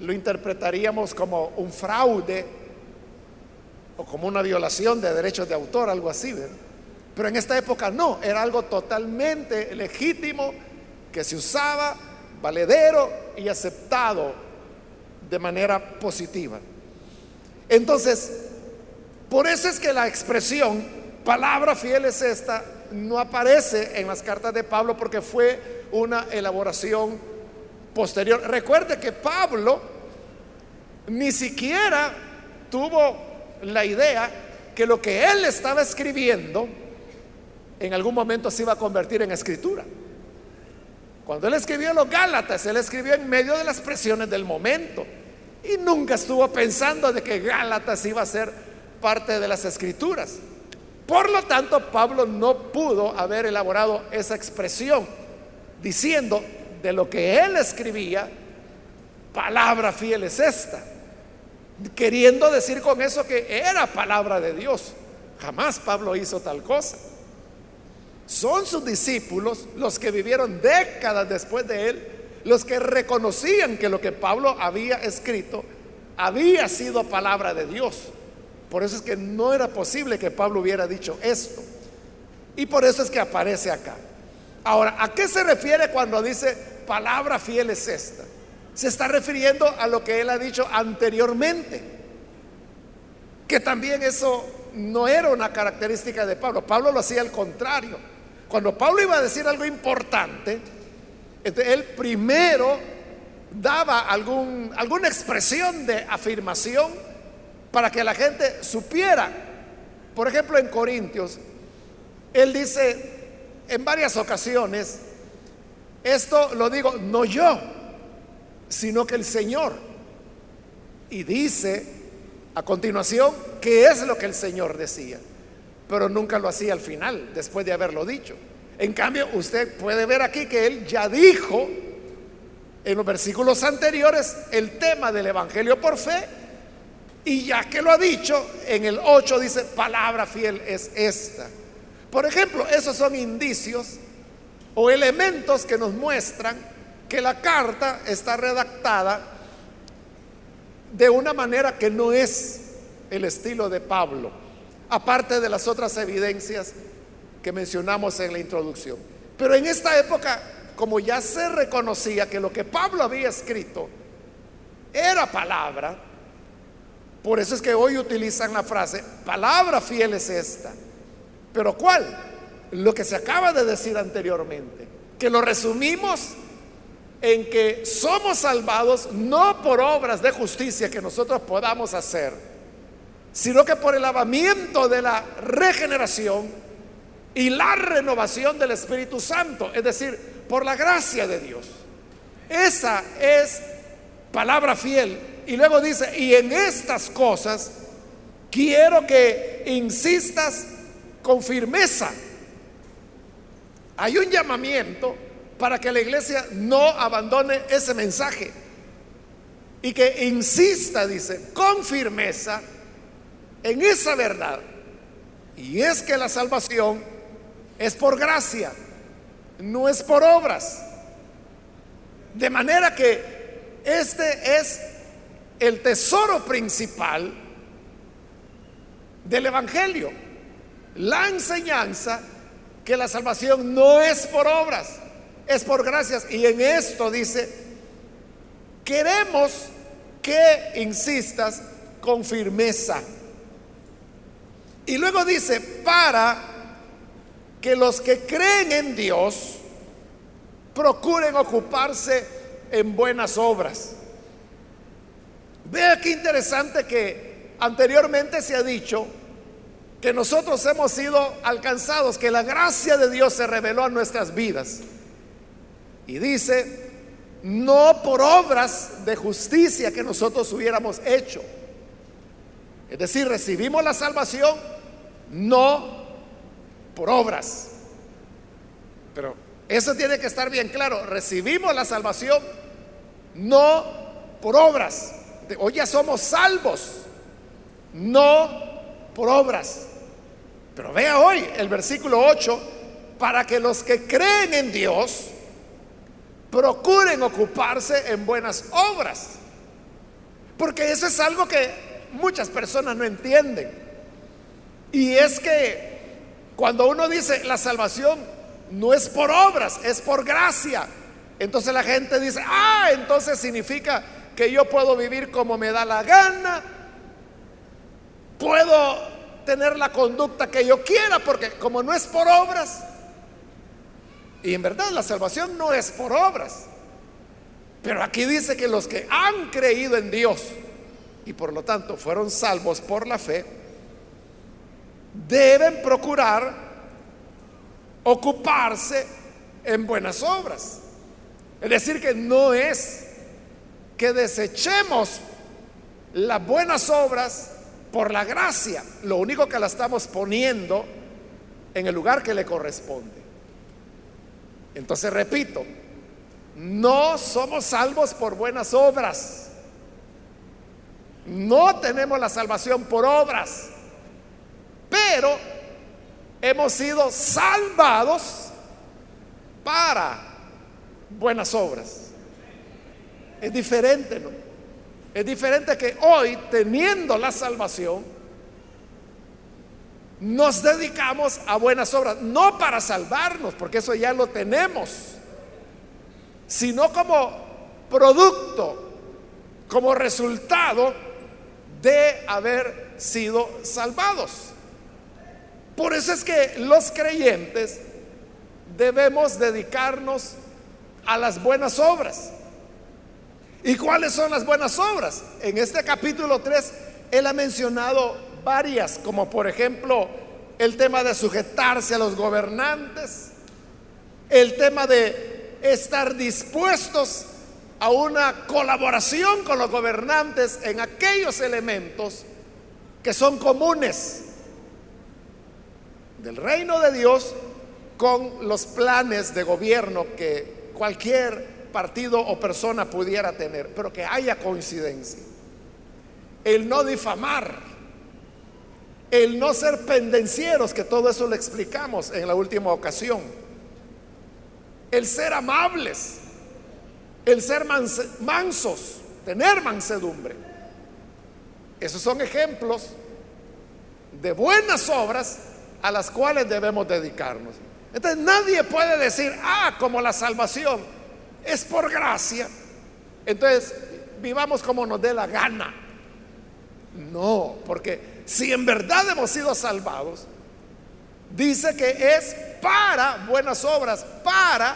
lo 0.00 0.12
interpretaríamos 0.12 1.14
como 1.14 1.52
un 1.56 1.70
fraude 1.70 2.44
o 3.96 4.04
como 4.04 4.26
una 4.26 4.42
violación 4.42 5.00
de 5.00 5.12
derechos 5.12 5.48
de 5.48 5.54
autor, 5.54 5.88
algo 5.88 6.10
así. 6.10 6.34
Pero 7.14 7.28
en 7.28 7.36
esta 7.36 7.56
época 7.56 7.90
no, 7.90 8.18
era 8.22 8.42
algo 8.42 8.64
totalmente 8.64 9.74
legítimo 9.74 10.52
que 11.12 11.22
se 11.22 11.36
usaba, 11.36 11.96
valedero 12.42 13.08
y 13.36 13.48
aceptado 13.48 14.34
de 15.30 15.38
manera 15.38 15.98
positiva. 15.98 16.58
Entonces, 17.68 18.30
por 19.28 19.46
eso 19.46 19.68
es 19.68 19.80
que 19.80 19.92
la 19.92 20.06
expresión 20.06 20.84
palabra 21.24 21.74
fiel 21.74 22.04
es 22.04 22.22
esta 22.22 22.64
no 22.90 23.18
aparece 23.18 24.00
en 24.00 24.06
las 24.06 24.22
cartas 24.22 24.54
de 24.54 24.62
Pablo 24.62 24.96
porque 24.96 25.20
fue 25.20 25.86
una 25.92 26.26
elaboración 26.30 27.18
posterior. 27.94 28.40
Recuerde 28.42 28.98
que 28.98 29.12
Pablo 29.12 29.80
ni 31.08 31.32
siquiera 31.32 32.12
tuvo 32.70 33.16
la 33.62 33.84
idea 33.84 34.30
que 34.74 34.86
lo 34.86 35.00
que 35.00 35.24
él 35.24 35.44
estaba 35.44 35.82
escribiendo 35.82 36.68
en 37.80 37.94
algún 37.94 38.14
momento 38.14 38.50
se 38.50 38.62
iba 38.62 38.72
a 38.72 38.76
convertir 38.76 39.22
en 39.22 39.32
escritura. 39.32 39.84
Cuando 41.24 41.48
él 41.48 41.54
escribió 41.54 41.94
los 41.94 42.08
Gálatas, 42.08 42.66
él 42.66 42.76
escribió 42.76 43.14
en 43.14 43.28
medio 43.28 43.56
de 43.56 43.64
las 43.64 43.80
presiones 43.80 44.28
del 44.28 44.44
momento 44.44 45.06
y 45.64 45.78
nunca 45.78 46.14
estuvo 46.14 46.46
pensando 46.52 47.12
de 47.12 47.22
que 47.22 47.40
Gálatas 47.40 48.04
iba 48.06 48.22
a 48.22 48.26
ser 48.26 48.52
parte 49.00 49.38
de 49.40 49.48
las 49.48 49.64
escrituras. 49.64 50.36
Por 51.06 51.30
lo 51.30 51.42
tanto, 51.42 51.90
Pablo 51.90 52.26
no 52.26 52.72
pudo 52.72 53.18
haber 53.18 53.46
elaborado 53.46 54.02
esa 54.10 54.34
expresión 54.34 55.06
diciendo 55.82 56.42
de 56.82 56.92
lo 56.92 57.08
que 57.08 57.38
él 57.38 57.56
escribía, 57.56 58.28
palabra 59.32 59.92
fiel 59.92 60.24
es 60.24 60.40
esta, 60.40 60.82
queriendo 61.94 62.50
decir 62.50 62.80
con 62.80 63.02
eso 63.02 63.26
que 63.26 63.46
era 63.48 63.86
palabra 63.86 64.40
de 64.40 64.54
Dios. 64.54 64.92
Jamás 65.40 65.78
Pablo 65.78 66.16
hizo 66.16 66.40
tal 66.40 66.62
cosa. 66.62 66.96
Son 68.26 68.64
sus 68.64 68.84
discípulos 68.84 69.66
los 69.76 69.98
que 69.98 70.10
vivieron 70.10 70.60
décadas 70.62 71.28
después 71.28 71.66
de 71.68 71.90
él, 71.90 72.08
los 72.44 72.64
que 72.64 72.78
reconocían 72.78 73.78
que 73.78 73.88
lo 73.88 74.00
que 74.00 74.12
Pablo 74.12 74.56
había 74.60 74.96
escrito 74.96 75.64
había 76.16 76.68
sido 76.68 77.04
palabra 77.04 77.54
de 77.54 77.66
Dios. 77.66 78.08
Por 78.70 78.82
eso 78.82 78.96
es 78.96 79.02
que 79.02 79.16
no 79.16 79.54
era 79.54 79.68
posible 79.68 80.18
que 80.18 80.30
Pablo 80.30 80.60
hubiera 80.60 80.86
dicho 80.86 81.18
esto. 81.22 81.62
Y 82.56 82.66
por 82.66 82.84
eso 82.84 83.02
es 83.02 83.10
que 83.10 83.20
aparece 83.20 83.70
acá. 83.70 83.94
Ahora, 84.62 84.96
¿a 84.98 85.12
qué 85.12 85.28
se 85.28 85.42
refiere 85.42 85.90
cuando 85.90 86.22
dice 86.22 86.56
palabra 86.86 87.38
fiel 87.38 87.70
es 87.70 87.88
esta? 87.88 88.24
Se 88.74 88.88
está 88.88 89.08
refiriendo 89.08 89.66
a 89.66 89.86
lo 89.86 90.02
que 90.02 90.20
él 90.20 90.30
ha 90.30 90.38
dicho 90.38 90.66
anteriormente. 90.70 91.82
Que 93.46 93.60
también 93.60 94.02
eso 94.02 94.44
no 94.74 95.06
era 95.06 95.30
una 95.30 95.52
característica 95.52 96.26
de 96.26 96.36
Pablo. 96.36 96.66
Pablo 96.66 96.90
lo 96.92 97.00
hacía 97.00 97.20
al 97.20 97.30
contrario. 97.30 97.96
Cuando 98.48 98.76
Pablo 98.76 99.02
iba 99.02 99.16
a 99.16 99.22
decir 99.22 99.46
algo 99.46 99.64
importante, 99.64 100.60
él 101.44 101.84
primero 101.96 102.78
daba 103.50 104.00
algún, 104.00 104.72
alguna 104.76 105.08
expresión 105.08 105.86
de 105.86 105.98
afirmación 106.08 106.92
para 107.70 107.90
que 107.90 108.02
la 108.02 108.14
gente 108.14 108.62
supiera. 108.62 109.30
Por 110.14 110.28
ejemplo, 110.28 110.58
en 110.58 110.68
Corintios, 110.68 111.38
él 112.32 112.52
dice 112.52 113.12
en 113.68 113.84
varias 113.84 114.16
ocasiones, 114.16 115.00
esto 116.02 116.54
lo 116.54 116.70
digo 116.70 116.96
no 116.96 117.24
yo, 117.24 117.60
sino 118.68 119.06
que 119.06 119.14
el 119.14 119.24
Señor. 119.24 119.74
Y 121.10 121.22
dice 121.22 121.86
a 122.54 122.62
continuación 122.62 123.34
qué 123.60 123.86
es 123.86 124.02
lo 124.06 124.16
que 124.16 124.26
el 124.26 124.34
Señor 124.34 124.76
decía 124.76 125.18
pero 125.88 126.08
nunca 126.08 126.38
lo 126.38 126.48
hacía 126.48 126.72
al 126.72 126.80
final, 126.80 127.30
después 127.34 127.66
de 127.66 127.72
haberlo 127.72 128.04
dicho. 128.04 128.34
En 128.78 128.92
cambio, 128.92 129.28
usted 129.34 129.76
puede 129.76 130.06
ver 130.06 130.22
aquí 130.22 130.46
que 130.46 130.66
él 130.66 130.86
ya 130.86 131.08
dijo 131.08 131.68
en 132.84 132.96
los 132.96 133.06
versículos 133.06 133.62
anteriores 133.62 134.36
el 134.50 134.78
tema 134.78 135.12
del 135.12 135.26
Evangelio 135.26 135.80
por 135.80 135.96
fe, 135.96 136.26
y 137.24 137.46
ya 137.46 137.64
que 137.64 137.80
lo 137.80 137.90
ha 137.90 137.96
dicho, 137.96 138.46
en 138.66 138.84
el 138.84 139.00
8 139.02 139.38
dice, 139.38 139.64
palabra 139.64 140.26
fiel 140.26 140.60
es 140.66 140.90
esta. 140.94 141.46
Por 142.10 142.26
ejemplo, 142.26 142.66
esos 142.68 142.96
son 142.96 143.14
indicios 143.14 143.96
o 144.74 144.90
elementos 144.90 145.64
que 145.64 145.78
nos 145.78 145.92
muestran 145.92 146.56
que 147.08 147.20
la 147.20 147.40
carta 147.40 148.00
está 148.06 148.36
redactada 148.36 149.20
de 150.92 151.08
una 151.08 151.32
manera 151.32 151.78
que 151.78 151.90
no 151.90 152.12
es 152.12 152.60
el 153.10 153.24
estilo 153.24 153.68
de 153.68 153.80
Pablo 153.80 154.44
aparte 154.88 155.40
de 155.40 155.48
las 155.48 155.66
otras 155.66 155.96
evidencias 155.96 156.72
que 157.44 157.52
mencionamos 157.52 158.18
en 158.20 158.32
la 158.32 158.38
introducción. 158.38 158.96
Pero 159.36 159.54
en 159.54 159.66
esta 159.66 159.98
época, 159.98 160.40
como 160.74 160.98
ya 160.98 161.20
se 161.20 161.46
reconocía 161.50 162.28
que 162.28 162.40
lo 162.40 162.50
que 162.50 162.64
Pablo 162.64 163.02
había 163.04 163.28
escrito 163.28 163.86
era 164.90 165.30
palabra, 165.30 165.94
por 167.22 167.38
eso 167.38 167.54
es 167.54 167.60
que 167.60 167.74
hoy 167.74 167.98
utilizan 167.98 168.54
la 168.54 168.62
frase, 168.62 169.04
palabra 169.26 169.82
fiel 169.82 170.14
es 170.14 170.30
esta. 170.30 170.72
Pero 171.52 171.76
¿cuál? 171.76 172.18
Lo 172.70 172.94
que 172.94 173.04
se 173.04 173.14
acaba 173.14 173.52
de 173.52 173.66
decir 173.66 173.98
anteriormente, 173.98 174.88
que 175.18 175.28
lo 175.28 175.42
resumimos 175.42 176.30
en 177.20 177.50
que 177.50 177.84
somos 177.84 178.38
salvados 178.38 179.12
no 179.12 179.60
por 179.60 179.82
obras 179.82 180.22
de 180.22 180.30
justicia 180.30 180.88
que 180.88 181.02
nosotros 181.02 181.42
podamos 181.42 181.92
hacer, 181.92 182.32
sino 183.34 183.66
que 183.66 183.76
por 183.76 183.94
el 183.94 184.00
lavamiento 184.00 184.88
de 184.88 185.02
la 185.02 185.22
regeneración 185.42 186.63
y 187.34 187.50
la 187.50 187.74
renovación 187.74 188.58
del 188.58 188.70
Espíritu 188.70 189.20
Santo, 189.20 189.72
es 189.74 189.82
decir, 189.82 190.18
por 190.48 190.64
la 190.64 190.76
gracia 190.76 191.26
de 191.26 191.40
Dios. 191.40 191.66
Esa 192.48 193.02
es 193.20 193.60
palabra 194.32 194.76
fiel. 194.76 195.18
Y 195.46 195.56
luego 195.56 195.80
dice, 195.80 196.18
y 196.18 196.34
en 196.34 196.52
estas 196.52 197.10
cosas 197.10 197.70
quiero 198.50 199.06
que 199.06 199.64
insistas 199.66 200.66
con 201.22 201.42
firmeza. 201.42 202.10
Hay 203.96 204.16
un 204.18 204.30
llamamiento 204.30 205.16
para 205.58 205.78
que 205.78 205.92
la 205.92 206.00
iglesia 206.00 206.46
no 206.52 206.88
abandone 206.88 207.62
ese 207.68 207.94
mensaje 207.94 208.50
y 209.82 209.92
que 209.92 210.24
insista, 210.24 211.06
dice, 211.06 211.50
con 211.52 211.84
firmeza 211.84 212.62
en 213.62 213.82
esa 213.82 214.14
verdad. 214.14 214.60
Y 215.56 215.80
es 215.80 216.02
que 216.02 216.16
la 216.16 216.28
salvación 216.28 217.13
es 217.78 217.94
por 217.94 218.18
gracia, 218.18 218.72
no 219.58 219.88
es 219.88 220.02
por 220.02 220.22
obras. 220.22 220.82
De 222.34 222.50
manera 222.50 222.94
que 222.94 223.80
este 223.84 224.58
es 224.58 224.80
el 225.58 225.80
tesoro 225.80 226.44
principal 226.44 227.32
del 229.24 229.46
Evangelio. 229.46 230.10
La 230.96 231.28
enseñanza 231.28 232.20
que 232.84 232.96
la 232.96 233.08
salvación 233.08 233.74
no 233.74 234.00
es 234.00 234.26
por 234.26 234.46
obras, 234.46 234.88
es 235.46 235.64
por 235.64 235.84
gracias. 235.84 236.30
Y 236.30 236.46
en 236.46 236.60
esto 236.60 237.10
dice, 237.10 237.48
queremos 238.84 239.66
que 240.22 240.72
insistas 240.76 241.62
con 242.00 242.24
firmeza. 242.24 243.00
Y 244.86 244.98
luego 244.98 245.24
dice, 245.24 245.60
para 245.60 246.53
que 247.64 247.74
los 247.74 248.02
que 248.02 248.18
creen 248.18 248.72
en 248.72 248.94
Dios 248.94 249.54
procuren 250.74 251.34
ocuparse 251.34 252.26
en 252.70 252.94
buenas 252.94 253.38
obras. 253.38 253.92
Vea 255.70 255.98
qué 255.98 256.10
interesante 256.10 256.84
que 256.84 257.54
anteriormente 257.58 258.42
se 258.42 258.54
ha 258.54 258.62
dicho 258.62 259.06
que 259.98 260.12
nosotros 260.12 260.62
hemos 260.66 260.92
sido 260.92 261.36
alcanzados, 261.42 262.18
que 262.18 262.30
la 262.30 262.42
gracia 262.42 262.98
de 262.98 263.10
Dios 263.10 263.32
se 263.32 263.46
reveló 263.46 263.86
en 263.86 263.94
nuestras 263.94 264.34
vidas. 264.34 264.80
Y 266.06 266.18
dice, 266.18 266.90
no 267.44 268.02
por 268.02 268.20
obras 268.20 269.06
de 269.06 269.16
justicia 269.16 269.90
que 269.90 270.02
nosotros 270.02 270.52
hubiéramos 270.52 271.00
hecho. 271.06 271.40
Es 272.90 272.98
decir, 272.98 273.26
recibimos 273.26 273.82
la 273.82 273.94
salvación 273.94 274.54
no 275.30 276.03
por 276.94 277.10
obras. 277.10 277.68
Pero 279.14 279.34
eso 279.68 279.94
tiene 279.94 280.18
que 280.18 280.26
estar 280.26 280.50
bien 280.50 280.68
claro. 280.68 281.06
Recibimos 281.06 281.74
la 281.74 281.84
salvación 281.84 282.42
no 283.34 283.84
por 284.40 284.56
obras. 284.56 285.14
Hoy 285.58 285.74
ya 285.74 285.86
somos 285.86 286.20
salvos, 286.20 287.02
no 287.92 288.48
por 289.14 289.28
obras. 289.28 289.86
Pero 290.74 290.92
vea 290.92 291.18
hoy 291.18 291.44
el 291.56 291.68
versículo 291.68 292.24
8, 292.26 292.60
para 293.18 293.46
que 293.46 293.60
los 293.60 293.82
que 293.82 294.06
creen 294.06 294.54
en 294.54 294.72
Dios 294.72 295.26
procuren 296.50 297.22
ocuparse 297.22 298.12
en 298.12 298.26
buenas 298.26 298.64
obras. 298.70 299.30
Porque 300.56 300.90
eso 300.90 301.06
es 301.06 301.18
algo 301.20 301.46
que 301.46 301.70
muchas 302.12 302.48
personas 302.48 302.96
no 302.96 303.04
entienden. 303.04 303.70
Y 304.92 305.12
es 305.14 305.40
que 305.40 305.93
cuando 306.56 306.88
uno 306.88 307.08
dice 307.08 307.44
la 307.44 307.56
salvación 307.56 308.18
no 308.70 308.92
es 308.92 309.08
por 309.08 309.30
obras, 309.30 309.80
es 309.84 310.00
por 310.00 310.24
gracia. 310.24 310.86
Entonces 311.38 311.74
la 311.74 311.82
gente 311.82 312.20
dice, 312.20 312.40
ah, 312.46 312.90
entonces 312.92 313.38
significa 313.38 314.02
que 314.36 314.50
yo 314.50 314.64
puedo 314.68 314.96
vivir 314.96 315.30
como 315.30 315.58
me 315.58 315.72
da 315.72 315.84
la 315.84 316.02
gana, 316.02 316.62
puedo 318.38 318.98
tener 319.44 319.76
la 319.76 319.90
conducta 319.90 320.48
que 320.48 320.64
yo 320.64 320.82
quiera, 320.82 321.18
porque 321.18 321.50
como 321.52 321.82
no 321.82 321.92
es 321.92 322.06
por 322.06 322.26
obras, 322.26 322.84
y 324.42 324.54
en 324.54 324.62
verdad 324.62 324.90
la 324.90 325.02
salvación 325.02 325.56
no 325.58 325.72
es 325.72 325.90
por 325.90 326.12
obras, 326.12 326.66
pero 327.82 328.02
aquí 328.02 328.24
dice 328.24 328.56
que 328.56 328.68
los 328.68 328.86
que 328.86 329.06
han 329.10 329.50
creído 329.50 329.96
en 329.96 330.10
Dios 330.10 330.42
y 331.26 331.32
por 331.32 331.52
lo 331.52 331.62
tanto 331.62 331.96
fueron 331.96 332.30
salvos 332.30 332.80
por 332.80 333.06
la 333.06 333.18
fe, 333.18 333.44
deben 335.14 335.80
procurar 335.82 336.54
ocuparse 338.02 339.06
en 339.64 339.86
buenas 339.86 340.22
obras. 340.22 340.80
Es 341.60 341.70
decir, 341.70 342.00
que 342.00 342.14
no 342.14 342.52
es 342.52 343.06
que 343.96 344.12
desechemos 344.12 345.20
las 346.12 346.44
buenas 346.44 346.90
obras 346.90 347.52
por 347.92 348.12
la 348.12 348.24
gracia. 348.24 348.82
Lo 349.04 349.16
único 349.16 349.48
que 349.48 349.58
la 349.58 349.66
estamos 349.66 350.06
poniendo 350.06 350.84
en 351.72 351.86
el 351.86 351.94
lugar 351.94 352.22
que 352.22 352.34
le 352.34 352.44
corresponde. 352.44 353.22
Entonces 354.74 355.12
repito, 355.12 355.64
no 356.56 357.16
somos 357.16 357.64
salvos 357.64 358.14
por 358.14 358.34
buenas 358.34 358.74
obras. 358.74 359.50
No 361.26 361.80
tenemos 361.80 362.18
la 362.18 362.28
salvación 362.28 362.84
por 362.84 363.06
obras. 363.06 363.70
Pero 364.94 365.36
hemos 366.40 366.72
sido 366.72 367.10
salvados 367.10 368.50
para 369.64 370.20
buenas 371.10 371.52
obras. 371.52 372.10
Es 373.40 373.52
diferente, 373.52 374.20
¿no? 374.20 374.30
Es 375.12 375.26
diferente 375.26 375.76
que 375.76 375.96
hoy, 376.00 376.38
teniendo 376.48 377.18
la 377.18 377.32
salvación, 377.32 378.04
nos 380.20 380.62
dedicamos 380.62 381.40
a 381.44 381.56
buenas 381.56 381.92
obras, 381.92 382.20
no 382.20 382.56
para 382.56 382.80
salvarnos, 382.80 383.54
porque 383.54 383.78
eso 383.78 383.94
ya 383.96 384.12
lo 384.12 384.28
tenemos, 384.28 385.16
sino 386.46 386.92
como 386.92 387.32
producto, 387.90 388.92
como 389.66 389.92
resultado 389.92 390.94
de 391.82 392.24
haber 392.28 392.94
sido 392.96 393.50
salvados. 393.64 394.53
Por 395.76 395.92
eso 395.94 396.12
es 396.12 396.22
que 396.22 396.54
los 396.58 396.90
creyentes 396.90 397.80
debemos 398.76 399.38
dedicarnos 399.38 400.34
a 401.06 401.18
las 401.18 401.42
buenas 401.42 401.78
obras. 401.78 402.30
¿Y 403.62 403.76
cuáles 403.76 404.12
son 404.12 404.30
las 404.30 404.44
buenas 404.44 404.78
obras? 404.78 405.22
En 405.40 405.58
este 405.58 405.82
capítulo 405.82 406.40
3, 406.40 406.72
él 407.10 407.26
ha 407.26 407.32
mencionado 407.32 408.16
varias, 408.44 408.98
como 409.02 409.28
por 409.30 409.48
ejemplo 409.48 410.08
el 410.58 410.76
tema 410.76 411.02
de 411.02 411.14
sujetarse 411.14 411.94
a 411.94 411.98
los 411.98 412.14
gobernantes, 412.14 413.30
el 414.28 414.56
tema 414.56 414.86
de 414.86 415.56
estar 415.62 416.14
dispuestos 416.14 417.26
a 417.80 417.90
una 417.90 418.46
colaboración 418.46 419.44
con 419.44 419.58
los 419.58 419.70
gobernantes 419.70 420.60
en 420.62 420.80
aquellos 420.80 421.40
elementos 421.40 422.24
que 423.02 423.12
son 423.12 423.38
comunes 423.38 424.24
del 426.24 426.36
reino 426.36 426.80
de 426.80 426.90
Dios 426.92 427.34
con 427.98 428.48
los 428.48 428.64
planes 428.64 429.34
de 429.34 429.42
gobierno 429.42 430.06
que 430.16 430.70
cualquier 430.72 431.68
partido 431.70 432.18
o 432.18 432.40
persona 432.40 432.88
pudiera 432.88 433.36
tener, 433.36 433.68
pero 433.74 433.92
que 433.92 434.04
haya 434.04 434.36
coincidencia. 434.36 435.20
El 436.42 436.66
no 436.68 436.82
difamar, 436.82 437.54
el 439.10 439.38
no 439.38 439.52
ser 439.52 439.84
pendencieros, 439.84 440.72
que 440.72 440.84
todo 440.84 441.10
eso 441.10 441.26
lo 441.26 441.34
explicamos 441.34 442.10
en 442.10 442.26
la 442.26 442.34
última 442.34 442.72
ocasión. 442.72 443.20
El 444.90 445.06
ser 445.06 445.34
amables, 445.34 446.20
el 447.26 447.42
ser 447.42 447.66
mansos, 448.20 449.00
tener 449.26 449.60
mansedumbre. 449.60 450.34
Esos 451.80 452.00
son 452.00 452.20
ejemplos 452.22 452.90
de 454.22 454.32
buenas 454.32 454.88
obras 454.88 455.38
a 455.84 455.92
las 455.92 456.10
cuales 456.10 456.48
debemos 456.48 456.88
dedicarnos. 456.88 457.56
Entonces 457.92 458.18
nadie 458.18 458.64
puede 458.64 458.96
decir, 458.96 459.30
ah, 459.42 459.76
como 459.78 460.00
la 460.00 460.14
salvación 460.14 460.80
es 461.44 461.62
por 461.62 461.90
gracia. 461.92 462.48
Entonces, 463.26 463.74
vivamos 464.22 464.62
como 464.62 464.86
nos 464.86 464.98
dé 465.02 465.12
la 465.12 465.26
gana. 465.26 465.74
No, 466.94 467.56
porque 467.66 468.22
si 468.24 468.50
en 468.50 468.64
verdad 468.64 469.10
hemos 469.10 469.28
sido 469.28 469.54
salvados, 469.54 470.26
dice 471.36 471.76
que 471.76 472.16
es 472.16 472.34
para 472.62 473.26
buenas 473.28 473.62
obras, 473.62 474.06
para 474.24 474.74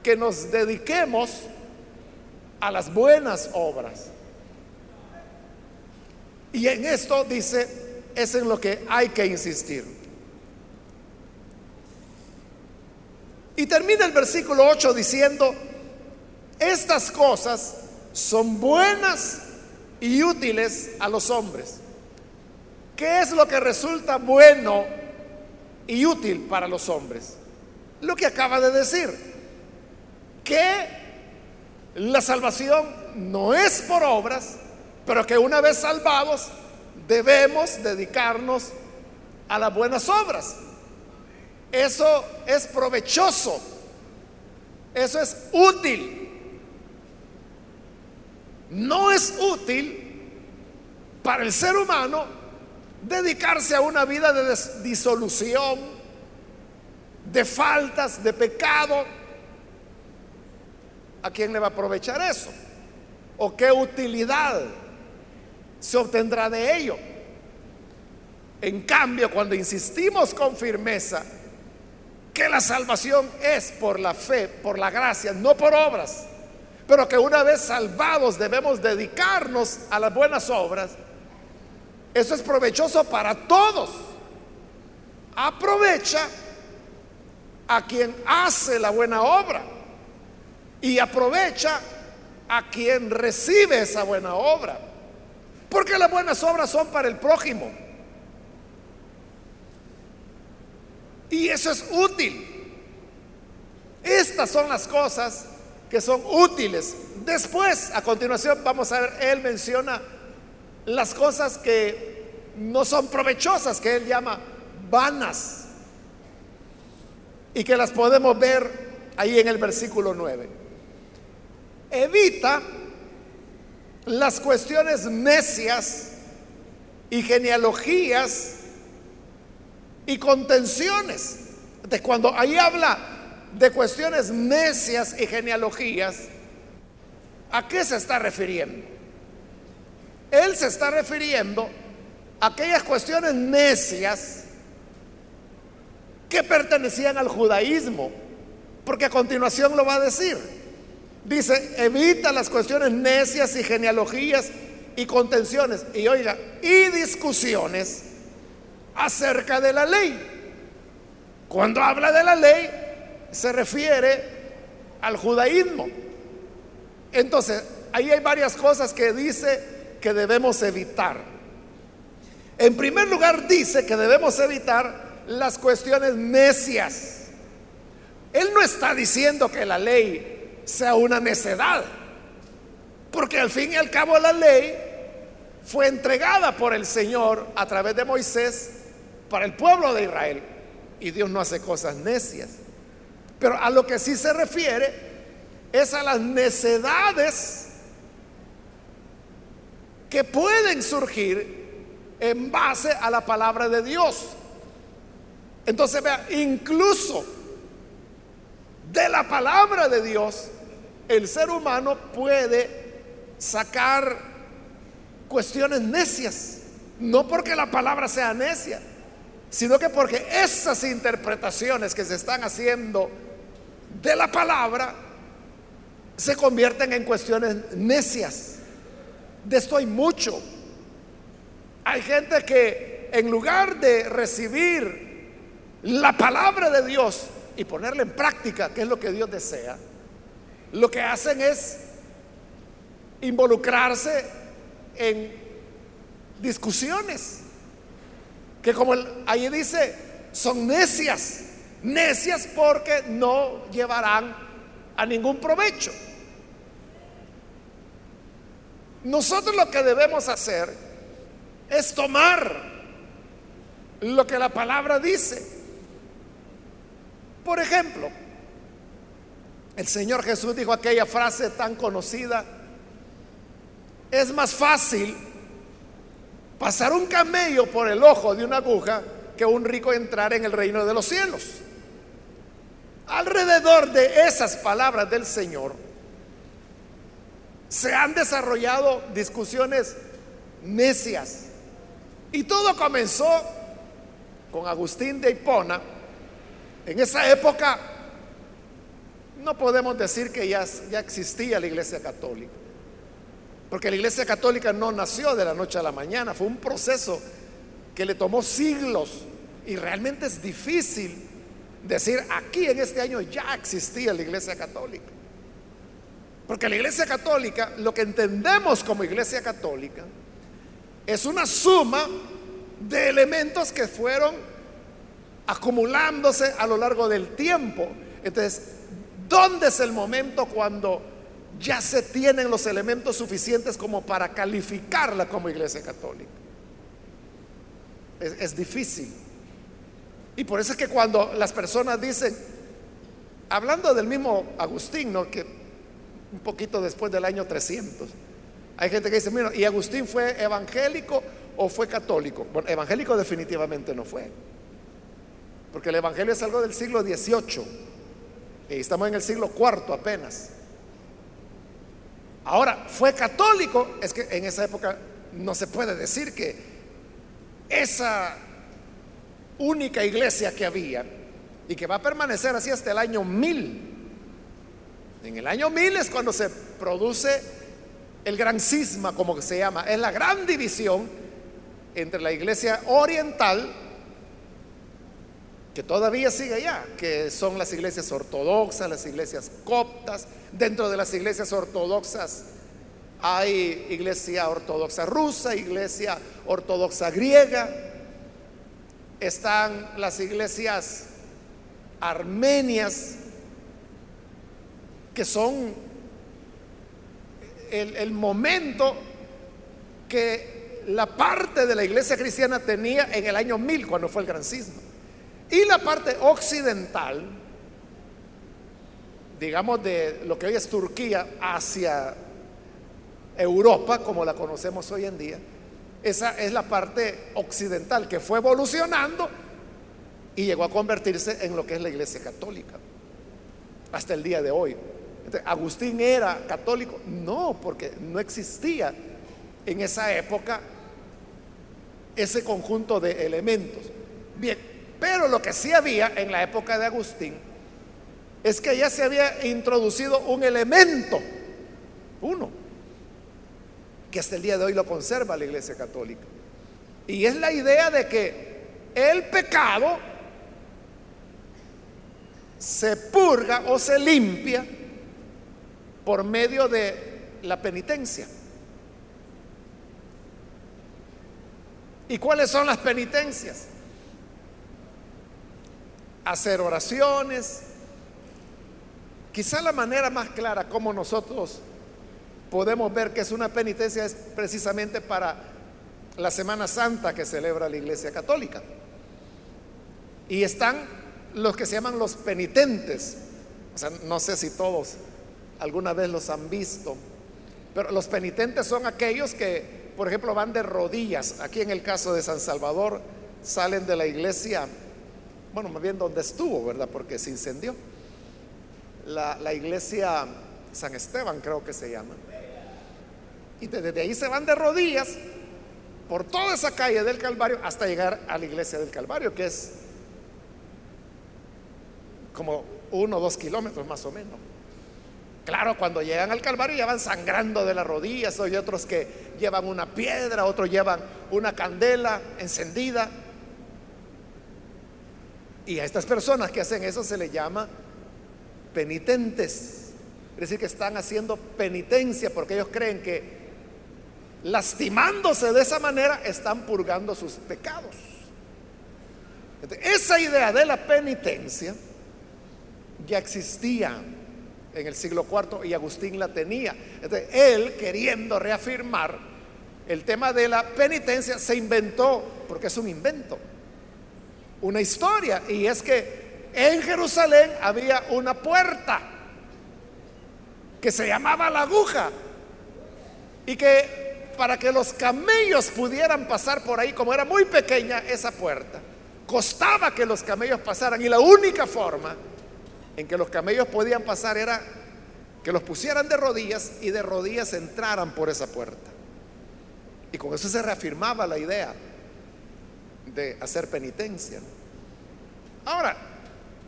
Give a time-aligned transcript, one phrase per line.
[0.00, 1.40] que nos dediquemos
[2.60, 4.10] a las buenas obras.
[6.52, 9.95] Y en esto dice, es en lo que hay que insistir.
[13.56, 15.54] Y termina el versículo 8 diciendo,
[16.58, 17.76] estas cosas
[18.12, 19.40] son buenas
[20.00, 21.80] y útiles a los hombres.
[22.94, 24.84] ¿Qué es lo que resulta bueno
[25.86, 27.34] y útil para los hombres?
[28.02, 29.10] Lo que acaba de decir,
[30.44, 30.86] que
[31.94, 34.56] la salvación no es por obras,
[35.06, 36.48] pero que una vez salvados
[37.08, 38.72] debemos dedicarnos
[39.48, 40.56] a las buenas obras.
[41.72, 43.60] Eso es provechoso,
[44.94, 46.26] eso es útil
[48.70, 50.02] no es útil
[51.22, 52.24] para el ser humano
[53.02, 55.78] dedicarse a una vida de disolución,
[57.32, 59.04] de faltas, de pecado.
[61.22, 62.50] ¿A quién le va a aprovechar eso?
[63.36, 64.62] ¿O qué utilidad
[65.78, 66.96] se obtendrá de ello?
[68.60, 71.24] En cambio, cuando insistimos con firmeza
[72.36, 76.26] que la salvación es por la fe, por la gracia, no por obras,
[76.86, 80.90] pero que una vez salvados debemos dedicarnos a las buenas obras,
[82.12, 83.88] eso es provechoso para todos.
[85.34, 86.28] Aprovecha
[87.68, 89.62] a quien hace la buena obra
[90.82, 91.80] y aprovecha
[92.50, 94.78] a quien recibe esa buena obra.
[95.70, 97.85] Porque las buenas obras son para el prójimo.
[101.36, 102.46] Y eso es útil.
[104.02, 105.44] Estas son las cosas
[105.90, 106.96] que son útiles.
[107.26, 110.00] Después, a continuación, vamos a ver, él menciona
[110.86, 114.38] las cosas que no son provechosas, que él llama
[114.88, 115.66] vanas.
[117.52, 118.70] Y que las podemos ver
[119.18, 120.48] ahí en el versículo 9.
[121.90, 122.62] Evita
[124.06, 126.12] las cuestiones necias
[127.10, 128.55] y genealogías
[130.06, 131.40] y contenciones.
[131.88, 132.98] De cuando ahí habla
[133.52, 136.16] de cuestiones necias y genealogías,
[137.50, 138.86] ¿a qué se está refiriendo?
[140.30, 141.68] Él se está refiriendo
[142.40, 144.44] a aquellas cuestiones necias
[146.28, 148.10] que pertenecían al judaísmo,
[148.84, 150.36] porque a continuación lo va a decir.
[151.24, 154.50] Dice, evita las cuestiones necias y genealogías
[154.96, 158.02] y contenciones, y oiga, y discusiones
[158.96, 160.18] acerca de la ley.
[161.48, 162.70] Cuando habla de la ley,
[163.30, 164.36] se refiere
[165.00, 165.86] al judaísmo.
[167.12, 171.18] Entonces, ahí hay varias cosas que dice que debemos evitar.
[172.58, 177.26] En primer lugar, dice que debemos evitar las cuestiones necias.
[178.32, 181.84] Él no está diciendo que la ley sea una necedad.
[183.10, 184.74] Porque al fin y al cabo la ley
[185.64, 188.75] fue entregada por el Señor a través de Moisés
[189.28, 190.42] para el pueblo de Israel.
[191.00, 192.50] Y Dios no hace cosas necias.
[193.38, 194.92] Pero a lo que sí se refiere
[195.72, 197.68] es a las necedades
[200.08, 201.66] que pueden surgir
[202.20, 204.28] en base a la palabra de Dios.
[205.66, 207.24] Entonces vea, incluso
[208.92, 210.48] de la palabra de Dios
[211.08, 212.86] el ser humano puede
[213.38, 214.16] sacar
[215.28, 216.60] cuestiones necias,
[216.98, 218.80] no porque la palabra sea necia,
[219.56, 223.10] sino que porque esas interpretaciones que se están haciendo
[224.02, 224.94] de la palabra
[226.14, 228.56] se convierten en cuestiones necias.
[229.46, 230.42] De esto hay mucho.
[231.84, 235.32] Hay gente que en lugar de recibir
[235.84, 239.78] la palabra de Dios y ponerla en práctica, que es lo que Dios desea,
[240.72, 241.78] lo que hacen es
[243.22, 244.22] involucrarse
[244.96, 245.32] en
[246.42, 247.45] discusiones
[248.66, 248.94] que como
[249.26, 249.94] ahí dice,
[250.32, 251.42] son necias,
[251.84, 254.34] necias porque no llevarán
[254.96, 255.92] a ningún provecho.
[259.04, 260.74] Nosotros lo que debemos hacer
[261.70, 262.60] es tomar
[264.00, 265.46] lo que la palabra dice.
[267.44, 268.08] Por ejemplo,
[269.76, 272.44] el Señor Jesús dijo aquella frase tan conocida,
[274.10, 275.16] es más fácil
[276.58, 279.02] pasar un camello por el ojo de una aguja
[279.36, 281.42] que un rico entrar en el reino de los cielos.
[283.06, 285.74] Alrededor de esas palabras del Señor
[287.68, 289.96] se han desarrollado discusiones
[290.62, 291.46] necias.
[292.32, 293.28] Y todo comenzó
[294.50, 295.80] con Agustín de Hipona.
[296.86, 297.78] En esa época
[299.42, 302.52] no podemos decir que ya, ya existía la Iglesia Católica.
[303.70, 307.20] Porque la Iglesia Católica no nació de la noche a la mañana, fue un proceso
[307.94, 309.24] que le tomó siglos
[309.66, 311.16] y realmente es difícil
[311.82, 315.12] decir aquí en este año ya existía la Iglesia Católica.
[316.46, 320.04] Porque la Iglesia Católica, lo que entendemos como Iglesia Católica,
[321.04, 322.06] es una suma
[322.80, 324.36] de elementos que fueron
[325.48, 327.88] acumulándose a lo largo del tiempo.
[328.22, 328.76] Entonces,
[329.28, 331.02] ¿Dónde es el momento cuando
[331.60, 336.30] ya se tienen los elementos suficientes como para calificarla como iglesia católica?
[338.20, 339.12] Es, difícil.
[340.36, 342.34] Y por eso es que cuando las personas dicen,
[343.48, 345.30] hablando del mismo Agustín, ¿no?
[345.30, 345.44] que
[346.32, 348.08] un poquito después del año 300,
[348.78, 351.22] hay gente que dice, mira, ¿y Agustín fue evangélico
[351.56, 352.46] o fue católico?
[352.52, 354.30] Bueno, evangélico definitivamente no fue,
[355.72, 357.86] porque el evangelio es algo del siglo XVIII
[358.68, 360.50] estamos en el siglo cuarto apenas.
[362.46, 364.96] Ahora, fue católico, es que en esa época
[365.32, 366.54] no se puede decir que
[367.68, 368.36] esa
[369.58, 371.04] única iglesia que había
[371.68, 373.82] y que va a permanecer así hasta el año mil.
[375.24, 377.42] En el año 1000 es cuando se produce
[378.24, 381.08] el gran cisma, como se llama, es la gran división
[381.96, 383.72] entre la iglesia oriental,
[385.76, 391.12] que todavía sigue allá, que son las iglesias ortodoxas, las iglesias coptas, dentro de las
[391.12, 392.44] iglesias ortodoxas
[393.20, 397.68] hay iglesia ortodoxa rusa, iglesia ortodoxa griega,
[399.20, 401.08] están las iglesias
[402.00, 403.16] armenias,
[405.12, 405.74] que son
[407.70, 408.96] el, momento
[410.08, 414.28] que la parte de la iglesia cristiana tenía en el año 1000, cuando fue el
[414.28, 414.85] gran cisma.
[415.50, 417.24] Y la parte occidental,
[419.38, 422.14] digamos de lo que hoy es Turquía hacia
[423.36, 425.38] Europa, como la conocemos hoy en día,
[426.02, 429.28] esa es la parte occidental que fue evolucionando
[430.34, 432.74] y llegó a convertirse en lo que es la iglesia católica
[433.92, 434.76] hasta el día de hoy.
[435.44, 438.94] Agustín era católico, no, porque no existía
[439.64, 440.60] en esa época
[442.14, 443.82] ese conjunto de elementos.
[444.38, 447.34] Bien, pero lo que sí había en la época de Agustín
[448.42, 451.20] es que ya se había introducido un elemento,
[452.20, 452.50] uno,
[454.10, 456.22] que hasta el día de hoy lo conserva la Iglesia Católica.
[457.06, 458.56] Y es la idea de que
[458.94, 459.98] el pecado
[462.58, 464.64] se purga o se limpia
[466.04, 466.94] por medio de
[467.42, 468.26] la penitencia.
[472.08, 473.66] ¿Y cuáles son las penitencias?
[476.26, 477.62] Hacer oraciones.
[479.32, 481.60] Quizá la manera más clara como nosotros
[482.50, 485.36] podemos ver que es una penitencia es precisamente para
[486.16, 488.62] la Semana Santa que celebra la Iglesia Católica.
[490.28, 490.86] Y están
[491.34, 493.18] los que se llaman los penitentes.
[493.74, 494.94] O sea, no sé si todos
[495.60, 496.96] alguna vez los han visto,
[497.74, 501.40] pero los penitentes son aquellos que, por ejemplo, van de rodillas.
[501.40, 503.00] Aquí en el caso de San Salvador,
[503.42, 504.66] salen de la iglesia,
[505.56, 506.86] bueno, más bien donde estuvo, ¿verdad?
[506.86, 507.74] Porque se incendió.
[509.06, 510.26] La, la iglesia
[510.70, 512.14] San Esteban creo que se llama.
[513.62, 515.08] Y desde ahí se van de rodillas
[516.10, 519.72] por toda esa calle del Calvario hasta llegar a la iglesia del Calvario, que es
[522.34, 524.38] como uno o dos kilómetros más o menos.
[525.46, 529.08] Claro, cuando llegan al Calvario ya van sangrando de las rodillas, hay otros que
[529.40, 533.08] llevan una piedra, otros llevan una candela encendida.
[535.66, 537.68] Y a estas personas que hacen eso se les llama
[538.72, 539.90] penitentes.
[540.34, 543.46] Es decir, que están haciendo penitencia porque ellos creen que
[544.46, 547.94] lastimándose de esa manera, están purgando sus pecados.
[549.82, 551.74] esa idea de la penitencia
[553.06, 554.00] ya existía
[554.74, 556.76] en el siglo IV y Agustín la tenía.
[557.32, 559.18] él, queriendo reafirmar
[559.88, 563.38] el tema de la penitencia, se inventó, porque es un invento,
[564.60, 565.42] una historia.
[565.48, 569.00] Y es que en Jerusalén había una puerta
[570.80, 572.10] que se llamaba la aguja
[573.44, 578.30] y que para que los camellos pudieran pasar por ahí, como era muy pequeña esa
[578.30, 578.80] puerta,
[579.26, 582.14] costaba que los camellos pasaran y la única forma
[582.96, 584.60] en que los camellos podían pasar era
[585.42, 588.90] que los pusieran de rodillas y de rodillas entraran por esa puerta.
[590.12, 591.74] Y con eso se reafirmaba la idea
[593.16, 594.38] de hacer penitencia.
[595.64, 595.96] Ahora,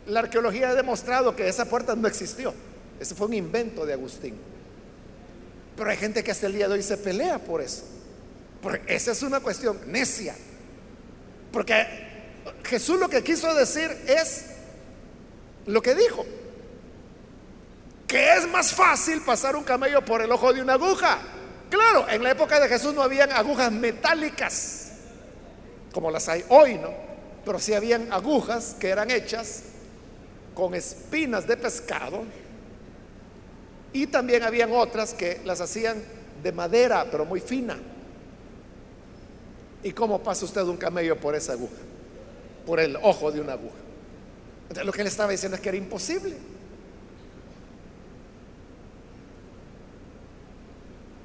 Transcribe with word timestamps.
la 0.07 0.19
arqueología 0.21 0.69
ha 0.69 0.75
demostrado 0.75 1.35
que 1.35 1.47
esa 1.47 1.65
puerta 1.65 1.95
no 1.95 2.07
existió. 2.07 2.53
Ese 2.99 3.15
fue 3.15 3.27
un 3.27 3.35
invento 3.35 3.85
de 3.85 3.93
Agustín. 3.93 4.35
Pero 5.77 5.89
hay 5.89 5.95
gente 5.95 6.23
que 6.23 6.31
hasta 6.31 6.47
el 6.47 6.53
día 6.53 6.67
de 6.67 6.73
hoy 6.73 6.83
se 6.83 6.97
pelea 6.97 7.39
por 7.39 7.61
eso. 7.61 7.83
Porque 8.61 8.93
esa 8.93 9.11
es 9.11 9.23
una 9.23 9.39
cuestión 9.39 9.79
necia. 9.85 10.35
Porque 11.53 11.85
Jesús 12.65 12.99
lo 12.99 13.07
que 13.07 13.23
quiso 13.23 13.53
decir 13.53 13.89
es 14.05 14.47
lo 15.65 15.81
que 15.81 15.95
dijo. 15.95 16.25
Que 18.05 18.33
es 18.33 18.47
más 18.49 18.73
fácil 18.73 19.21
pasar 19.21 19.55
un 19.55 19.63
camello 19.63 20.03
por 20.03 20.21
el 20.21 20.31
ojo 20.31 20.51
de 20.51 20.61
una 20.61 20.73
aguja. 20.73 21.19
Claro, 21.69 22.09
en 22.09 22.23
la 22.23 22.31
época 22.31 22.59
de 22.59 22.67
Jesús 22.67 22.93
no 22.93 23.03
habían 23.03 23.31
agujas 23.31 23.71
metálicas 23.71 24.88
como 25.93 26.11
las 26.11 26.27
hay 26.29 26.43
hoy, 26.49 26.75
¿no? 26.75 26.89
Pero 27.45 27.59
sí 27.59 27.73
habían 27.73 28.11
agujas 28.11 28.75
que 28.79 28.89
eran 28.89 29.09
hechas 29.11 29.63
con 30.53 30.75
espinas 30.75 31.47
de 31.47 31.57
pescado 31.57 32.23
y 33.93 34.07
también 34.07 34.43
habían 34.43 34.71
otras 34.71 35.13
que 35.13 35.41
las 35.45 35.61
hacían 35.61 36.03
de 36.43 36.51
madera, 36.51 37.07
pero 37.09 37.25
muy 37.25 37.39
fina. 37.39 37.77
¿Y 39.81 39.91
cómo 39.91 40.21
pasa 40.21 40.45
usted 40.45 40.61
un 40.63 40.77
camello 40.77 41.17
por 41.17 41.35
esa 41.35 41.53
aguja? 41.53 41.81
Por 42.65 42.79
el 42.79 42.97
ojo 42.97 43.31
de 43.31 43.41
una 43.41 43.53
aguja. 43.53 43.77
Entonces 44.63 44.85
lo 44.85 44.91
que 44.91 45.01
él 45.01 45.07
estaba 45.07 45.31
diciendo 45.31 45.55
es 45.55 45.61
que 45.61 45.69
era 45.69 45.77
imposible. 45.77 46.35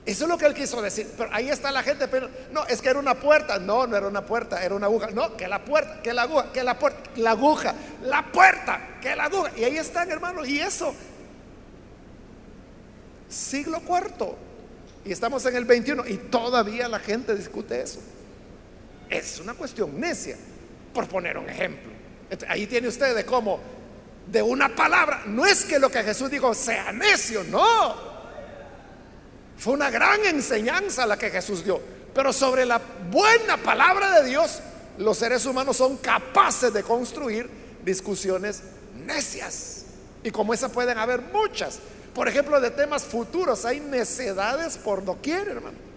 Eso 0.07 0.25
es 0.25 0.29
lo 0.29 0.37
que 0.37 0.47
él 0.47 0.55
quiso 0.55 0.83
decir. 0.83 1.11
Pero 1.17 1.31
ahí 1.33 1.49
está 1.49 1.73
la 1.73 1.83
gente, 1.83 2.09
pero 2.09 2.29
no, 2.53 2.67
es 2.67 2.83
que 2.83 2.91
era 2.91 2.99
una 2.99 3.15
puerta. 3.15 3.59
No, 3.59 3.87
no 3.87 3.97
era 3.97 4.07
una 4.07 4.27
puerta, 4.27 4.63
era 4.63 4.75
una 4.75 4.87
aguja. 4.87 5.11
No, 5.11 5.37
que 5.37 5.49
la 5.49 5.65
puerta, 5.65 6.03
que 6.03 6.13
la 6.13 6.23
aguja, 6.23 6.53
que 6.53 6.63
la 6.63 6.79
puerta, 6.79 7.11
la 7.17 7.31
aguja, 7.31 7.75
la 8.03 8.31
puerta, 8.31 8.99
que 9.01 9.17
la 9.17 9.25
aguja. 9.25 9.51
Y 9.57 9.65
ahí 9.65 9.79
están, 9.79 10.11
hermanos. 10.11 10.47
Y 10.49 10.61
eso 10.61 10.95
siglo 13.35 13.81
cuarto. 13.81 14.37
Y 15.05 15.13
estamos 15.13 15.45
en 15.47 15.57
el 15.57 15.65
21 15.65 16.07
y 16.07 16.17
todavía 16.17 16.89
la 16.89 16.99
gente 16.99 17.35
discute 17.35 17.83
eso. 17.83 18.01
Es 19.11 19.39
una 19.39 19.55
cuestión 19.55 20.01
necia, 20.01 20.37
por 20.95 21.07
poner 21.09 21.37
un 21.37 21.49
ejemplo. 21.49 21.93
Ahí 22.49 22.67
tiene 22.67 22.89
usted 22.89 23.15
de 23.15 23.25
cómo 23.25 23.61
de 24.27 24.41
una 24.41 24.75
palabra. 24.75 25.25
No 25.27 25.45
es 25.45 25.65
que 25.65 25.79
lo 25.79 25.91
que 25.91 26.03
Jesús 26.03 26.31
dijo 26.31 26.55
sea 26.55 26.91
necio, 26.93 27.45
no. 27.45 28.14
Fue 29.57 29.73
una 29.73 29.91
gran 29.91 30.25
enseñanza 30.25 31.07
la 31.07 31.19
que 31.19 31.31
Jesús 31.31 31.65
dio. 31.65 31.81
Pero 32.15 32.33
sobre 32.33 32.65
la 32.65 32.81
buena 33.11 33.57
palabra 33.57 34.21
de 34.21 34.29
Dios, 34.29 34.61
los 34.99 35.19
seres 35.19 35.47
humanos 35.47 35.77
son 35.77 35.97
capaces 35.97 36.73
de 36.73 36.83
construir 36.83 37.49
discusiones 37.85 38.63
necias. 39.05 39.85
Y 40.23 40.31
como 40.31 40.55
esa 40.55 40.69
pueden 40.69 40.99
haber 40.99 41.21
muchas. 41.21 41.79
Por 42.15 42.29
ejemplo, 42.29 42.61
de 42.61 42.71
temas 42.71 43.03
futuros, 43.03 43.65
hay 43.65 43.81
necedades 43.81 44.79
por 44.79 45.05
doquier, 45.05 45.49
hermano 45.49 45.94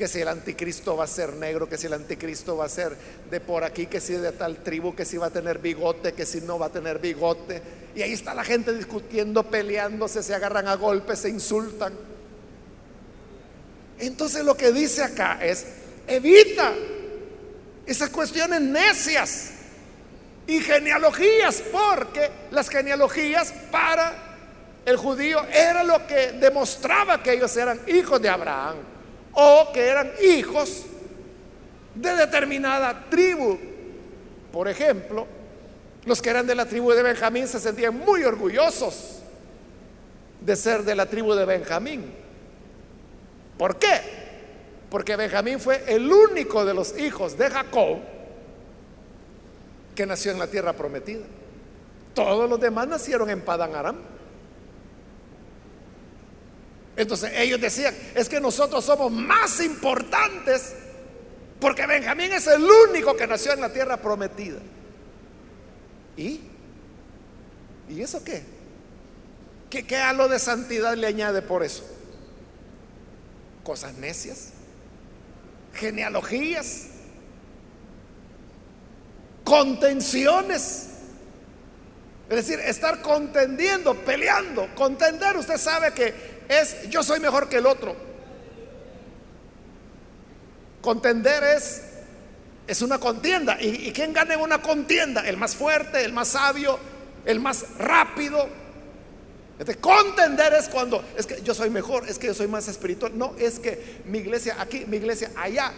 que 0.00 0.08
si 0.08 0.22
el 0.22 0.28
anticristo 0.28 0.96
va 0.96 1.04
a 1.04 1.06
ser 1.06 1.34
negro, 1.34 1.68
que 1.68 1.76
si 1.76 1.86
el 1.86 1.92
anticristo 1.92 2.56
va 2.56 2.64
a 2.64 2.68
ser 2.70 2.96
de 3.30 3.38
por 3.38 3.64
aquí, 3.64 3.84
que 3.84 4.00
si 4.00 4.14
de 4.14 4.32
tal 4.32 4.62
tribu, 4.62 4.94
que 4.94 5.04
si 5.04 5.18
va 5.18 5.26
a 5.26 5.30
tener 5.30 5.58
bigote, 5.58 6.14
que 6.14 6.24
si 6.24 6.40
no 6.40 6.58
va 6.58 6.66
a 6.66 6.72
tener 6.72 6.98
bigote. 6.98 7.60
Y 7.94 8.00
ahí 8.00 8.14
está 8.14 8.32
la 8.32 8.42
gente 8.42 8.72
discutiendo, 8.72 9.42
peleándose, 9.42 10.22
se 10.22 10.34
agarran 10.34 10.68
a 10.68 10.76
golpes, 10.76 11.18
se 11.18 11.28
insultan. 11.28 11.92
Entonces 13.98 14.42
lo 14.42 14.56
que 14.56 14.72
dice 14.72 15.02
acá 15.02 15.38
es, 15.42 15.66
evita 16.06 16.72
esas 17.84 18.08
cuestiones 18.08 18.62
necias 18.62 19.50
y 20.46 20.60
genealogías, 20.60 21.62
porque 21.70 22.30
las 22.52 22.70
genealogías 22.70 23.52
para 23.70 24.14
el 24.86 24.96
judío 24.96 25.44
era 25.52 25.84
lo 25.84 26.06
que 26.06 26.32
demostraba 26.32 27.22
que 27.22 27.34
ellos 27.34 27.54
eran 27.58 27.78
hijos 27.86 28.22
de 28.22 28.30
Abraham 28.30 28.76
o 29.32 29.70
que 29.72 29.86
eran 29.86 30.10
hijos 30.22 30.84
de 31.94 32.14
determinada 32.16 33.06
tribu. 33.08 33.58
Por 34.52 34.68
ejemplo, 34.68 35.26
los 36.04 36.20
que 36.22 36.30
eran 36.30 36.46
de 36.46 36.54
la 36.54 36.66
tribu 36.66 36.92
de 36.92 37.02
Benjamín 37.02 37.46
se 37.46 37.60
sentían 37.60 37.96
muy 37.96 38.24
orgullosos 38.24 39.20
de 40.40 40.56
ser 40.56 40.82
de 40.82 40.94
la 40.94 41.06
tribu 41.06 41.34
de 41.34 41.44
Benjamín. 41.44 42.12
¿Por 43.58 43.76
qué? 43.76 44.00
Porque 44.88 45.16
Benjamín 45.16 45.60
fue 45.60 45.84
el 45.86 46.10
único 46.10 46.64
de 46.64 46.74
los 46.74 46.98
hijos 46.98 47.36
de 47.36 47.50
Jacob 47.50 47.98
que 49.94 50.06
nació 50.06 50.32
en 50.32 50.38
la 50.38 50.46
tierra 50.46 50.72
prometida. 50.72 51.24
Todos 52.14 52.48
los 52.48 52.58
demás 52.58 52.88
nacieron 52.88 53.30
en 53.30 53.42
Padán 53.42 53.74
Aram. 53.74 53.96
Entonces 57.00 57.32
ellos 57.34 57.58
decían, 57.58 57.94
es 58.14 58.28
que 58.28 58.40
nosotros 58.40 58.84
somos 58.84 59.10
más 59.10 59.60
importantes 59.60 60.74
porque 61.58 61.86
Benjamín 61.86 62.30
es 62.32 62.46
el 62.46 62.62
único 62.62 63.16
que 63.16 63.26
nació 63.26 63.52
en 63.52 63.62
la 63.62 63.72
tierra 63.72 63.96
prometida. 63.96 64.58
¿Y? 66.16 66.42
¿Y 67.88 68.02
eso 68.02 68.22
qué? 68.22 68.42
¿Qué, 69.70 69.86
qué 69.86 69.96
a 69.96 70.12
lo 70.12 70.28
de 70.28 70.38
santidad 70.38 70.94
le 70.94 71.06
añade 71.06 71.40
por 71.40 71.62
eso? 71.62 71.84
Cosas 73.64 73.94
necias, 73.94 74.50
genealogías, 75.72 76.88
contenciones. 79.44 80.88
Es 82.28 82.36
decir, 82.36 82.60
estar 82.60 83.00
contendiendo, 83.00 83.94
peleando. 84.04 84.68
Contender, 84.74 85.36
usted 85.36 85.56
sabe 85.56 85.92
que 85.92 86.29
es 86.50 86.90
yo 86.90 87.02
soy 87.04 87.20
mejor 87.20 87.48
que 87.48 87.58
el 87.58 87.66
otro. 87.66 87.94
Contender 90.82 91.44
es, 91.44 91.82
es 92.66 92.82
una 92.82 92.98
contienda. 92.98 93.56
¿Y, 93.60 93.88
¿Y 93.88 93.92
quién 93.92 94.12
gana 94.12 94.34
en 94.34 94.40
una 94.40 94.60
contienda? 94.60 95.26
El 95.26 95.36
más 95.36 95.54
fuerte, 95.54 96.04
el 96.04 96.12
más 96.12 96.28
sabio, 96.28 96.78
el 97.24 97.38
más 97.38 97.64
rápido. 97.78 98.48
Contender 99.80 100.54
es 100.54 100.68
cuando 100.68 101.04
es 101.16 101.26
que 101.26 101.40
yo 101.42 101.54
soy 101.54 101.70
mejor, 101.70 102.08
es 102.08 102.18
que 102.18 102.28
yo 102.28 102.34
soy 102.34 102.48
más 102.48 102.66
espiritual. 102.66 103.16
No, 103.16 103.34
es 103.38 103.60
que 103.60 104.00
mi 104.06 104.18
iglesia 104.18 104.56
aquí, 104.58 104.84
mi 104.86 104.96
iglesia 104.96 105.30
allá. 105.36 105.72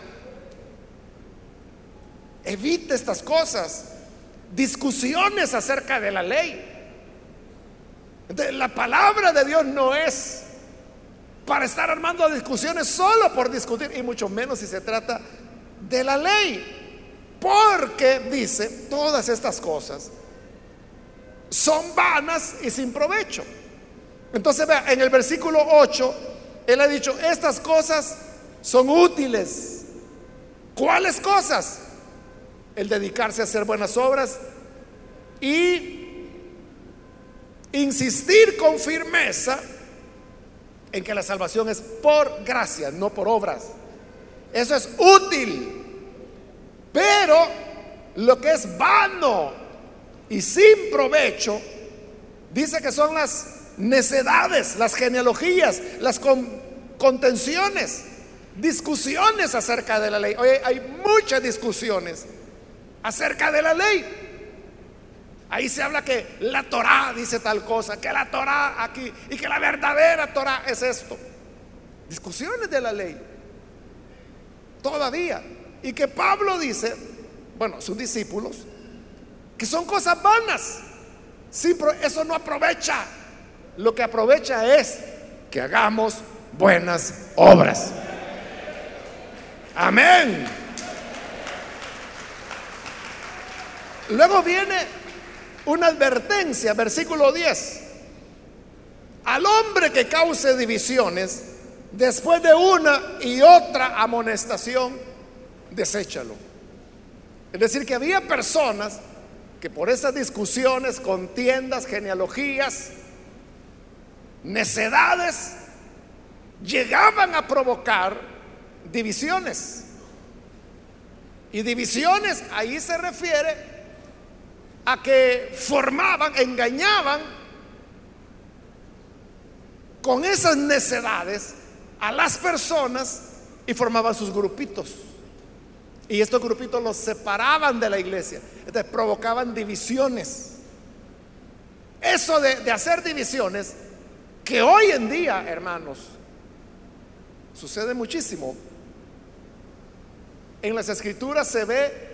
Evite 2.44 2.94
estas 2.94 3.22
cosas. 3.22 3.88
Discusiones 4.54 5.52
acerca 5.52 6.00
de 6.00 6.10
la 6.12 6.22
ley. 6.22 6.68
la 8.52 8.68
palabra 8.68 9.32
de 9.32 9.44
Dios 9.44 9.64
no 9.66 9.94
es 9.94 10.41
para 11.46 11.64
estar 11.64 11.90
armando 11.90 12.28
discusiones 12.28 12.88
solo 12.88 13.32
por 13.34 13.50
discutir, 13.50 13.90
y 13.96 14.02
mucho 14.02 14.28
menos 14.28 14.60
si 14.60 14.66
se 14.66 14.80
trata 14.80 15.20
de 15.88 16.04
la 16.04 16.16
ley. 16.16 17.36
Porque 17.40 18.20
dice, 18.30 18.86
todas 18.88 19.28
estas 19.28 19.60
cosas 19.60 20.10
son 21.50 21.94
vanas 21.94 22.56
y 22.62 22.70
sin 22.70 22.92
provecho. 22.92 23.44
Entonces 24.32 24.66
vea, 24.66 24.90
en 24.92 25.00
el 25.00 25.10
versículo 25.10 25.58
8, 25.72 26.14
él 26.66 26.80
ha 26.80 26.86
dicho, 26.86 27.18
estas 27.18 27.60
cosas 27.60 28.16
son 28.62 28.88
útiles. 28.88 29.84
¿Cuáles 30.74 31.20
cosas? 31.20 31.80
El 32.76 32.88
dedicarse 32.88 33.40
a 33.42 33.44
hacer 33.44 33.64
buenas 33.64 33.96
obras 33.96 34.38
y 35.40 36.28
insistir 37.72 38.56
con 38.56 38.78
firmeza 38.78 39.60
en 40.92 41.02
que 41.02 41.14
la 41.14 41.22
salvación 41.22 41.68
es 41.68 41.80
por 41.80 42.44
gracia, 42.44 42.90
no 42.90 43.10
por 43.10 43.26
obras. 43.26 43.68
Eso 44.52 44.76
es 44.76 44.88
útil. 44.98 45.82
Pero 46.92 47.36
lo 48.16 48.40
que 48.40 48.52
es 48.52 48.76
vano 48.76 49.52
y 50.28 50.40
sin 50.42 50.90
provecho, 50.90 51.60
dice 52.52 52.80
que 52.80 52.92
son 52.92 53.14
las 53.14 53.46
necedades, 53.78 54.76
las 54.76 54.94
genealogías, 54.94 55.80
las 56.00 56.20
contenciones, 56.98 58.04
discusiones 58.56 59.54
acerca 59.54 59.98
de 59.98 60.10
la 60.10 60.18
ley. 60.18 60.34
Hoy 60.38 60.48
hay 60.64 60.80
muchas 61.04 61.42
discusiones 61.42 62.26
acerca 63.02 63.50
de 63.50 63.62
la 63.62 63.74
ley. 63.74 64.04
Ahí 65.52 65.68
se 65.68 65.82
habla 65.82 66.02
que 66.02 66.38
la 66.40 66.62
Torá 66.62 67.12
dice 67.14 67.38
tal 67.38 67.62
cosa, 67.62 68.00
que 68.00 68.10
la 68.10 68.30
Torá 68.30 68.82
aquí 68.82 69.12
y 69.28 69.36
que 69.36 69.46
la 69.46 69.58
verdadera 69.58 70.32
Torá 70.32 70.62
es 70.66 70.80
esto. 70.80 71.18
Discusiones 72.08 72.70
de 72.70 72.80
la 72.80 72.90
ley. 72.90 73.20
Todavía. 74.82 75.42
Y 75.82 75.92
que 75.92 76.08
Pablo 76.08 76.58
dice, 76.58 76.96
bueno, 77.58 77.82
sus 77.82 77.98
discípulos, 77.98 78.64
que 79.58 79.66
son 79.66 79.84
cosas 79.84 80.22
vanas. 80.22 80.78
Sí, 81.50 81.76
pero 81.78 81.92
eso 81.92 82.24
no 82.24 82.34
aprovecha. 82.34 83.04
Lo 83.76 83.94
que 83.94 84.02
aprovecha 84.02 84.74
es 84.74 85.00
que 85.50 85.60
hagamos 85.60 86.16
buenas 86.56 87.26
obras. 87.36 87.92
Amén. 89.76 90.46
Luego 94.08 94.42
viene 94.42 95.01
una 95.66 95.88
advertencia, 95.88 96.74
versículo 96.74 97.32
10. 97.32 97.80
Al 99.24 99.44
hombre 99.46 99.92
que 99.92 100.08
cause 100.08 100.56
divisiones, 100.56 101.44
después 101.92 102.42
de 102.42 102.54
una 102.54 103.00
y 103.20 103.40
otra 103.40 104.00
amonestación, 104.00 104.98
deséchalo. 105.70 106.34
Es 107.52 107.60
decir, 107.60 107.86
que 107.86 107.94
había 107.94 108.20
personas 108.22 108.98
que 109.60 109.70
por 109.70 109.90
esas 109.90 110.14
discusiones, 110.14 110.98
contiendas, 110.98 111.86
genealogías, 111.86 112.90
necedades, 114.42 115.52
llegaban 116.64 117.34
a 117.34 117.46
provocar 117.46 118.18
divisiones. 118.90 119.84
Y 121.52 121.62
divisiones 121.62 122.42
ahí 122.52 122.80
se 122.80 122.96
refiere 122.98 123.71
a 124.84 125.02
que 125.02 125.52
formaban, 125.56 126.36
engañaban 126.36 127.20
con 130.02 130.24
esas 130.24 130.56
necedades 130.56 131.54
a 132.00 132.10
las 132.10 132.38
personas 132.38 133.22
y 133.66 133.74
formaban 133.74 134.14
sus 134.14 134.32
grupitos. 134.32 134.94
Y 136.08 136.20
estos 136.20 136.42
grupitos 136.42 136.82
los 136.82 136.96
separaban 136.96 137.78
de 137.78 137.88
la 137.88 137.98
iglesia. 137.98 138.40
Entonces 138.66 138.84
provocaban 138.90 139.54
divisiones. 139.54 140.56
Eso 142.00 142.40
de, 142.40 142.56
de 142.56 142.70
hacer 142.72 143.04
divisiones, 143.04 143.74
que 144.44 144.60
hoy 144.60 144.90
en 144.90 145.08
día, 145.08 145.48
hermanos, 145.48 145.98
sucede 147.54 147.94
muchísimo. 147.94 148.56
En 150.60 150.74
las 150.74 150.88
escrituras 150.88 151.46
se 151.46 151.64
ve 151.64 152.11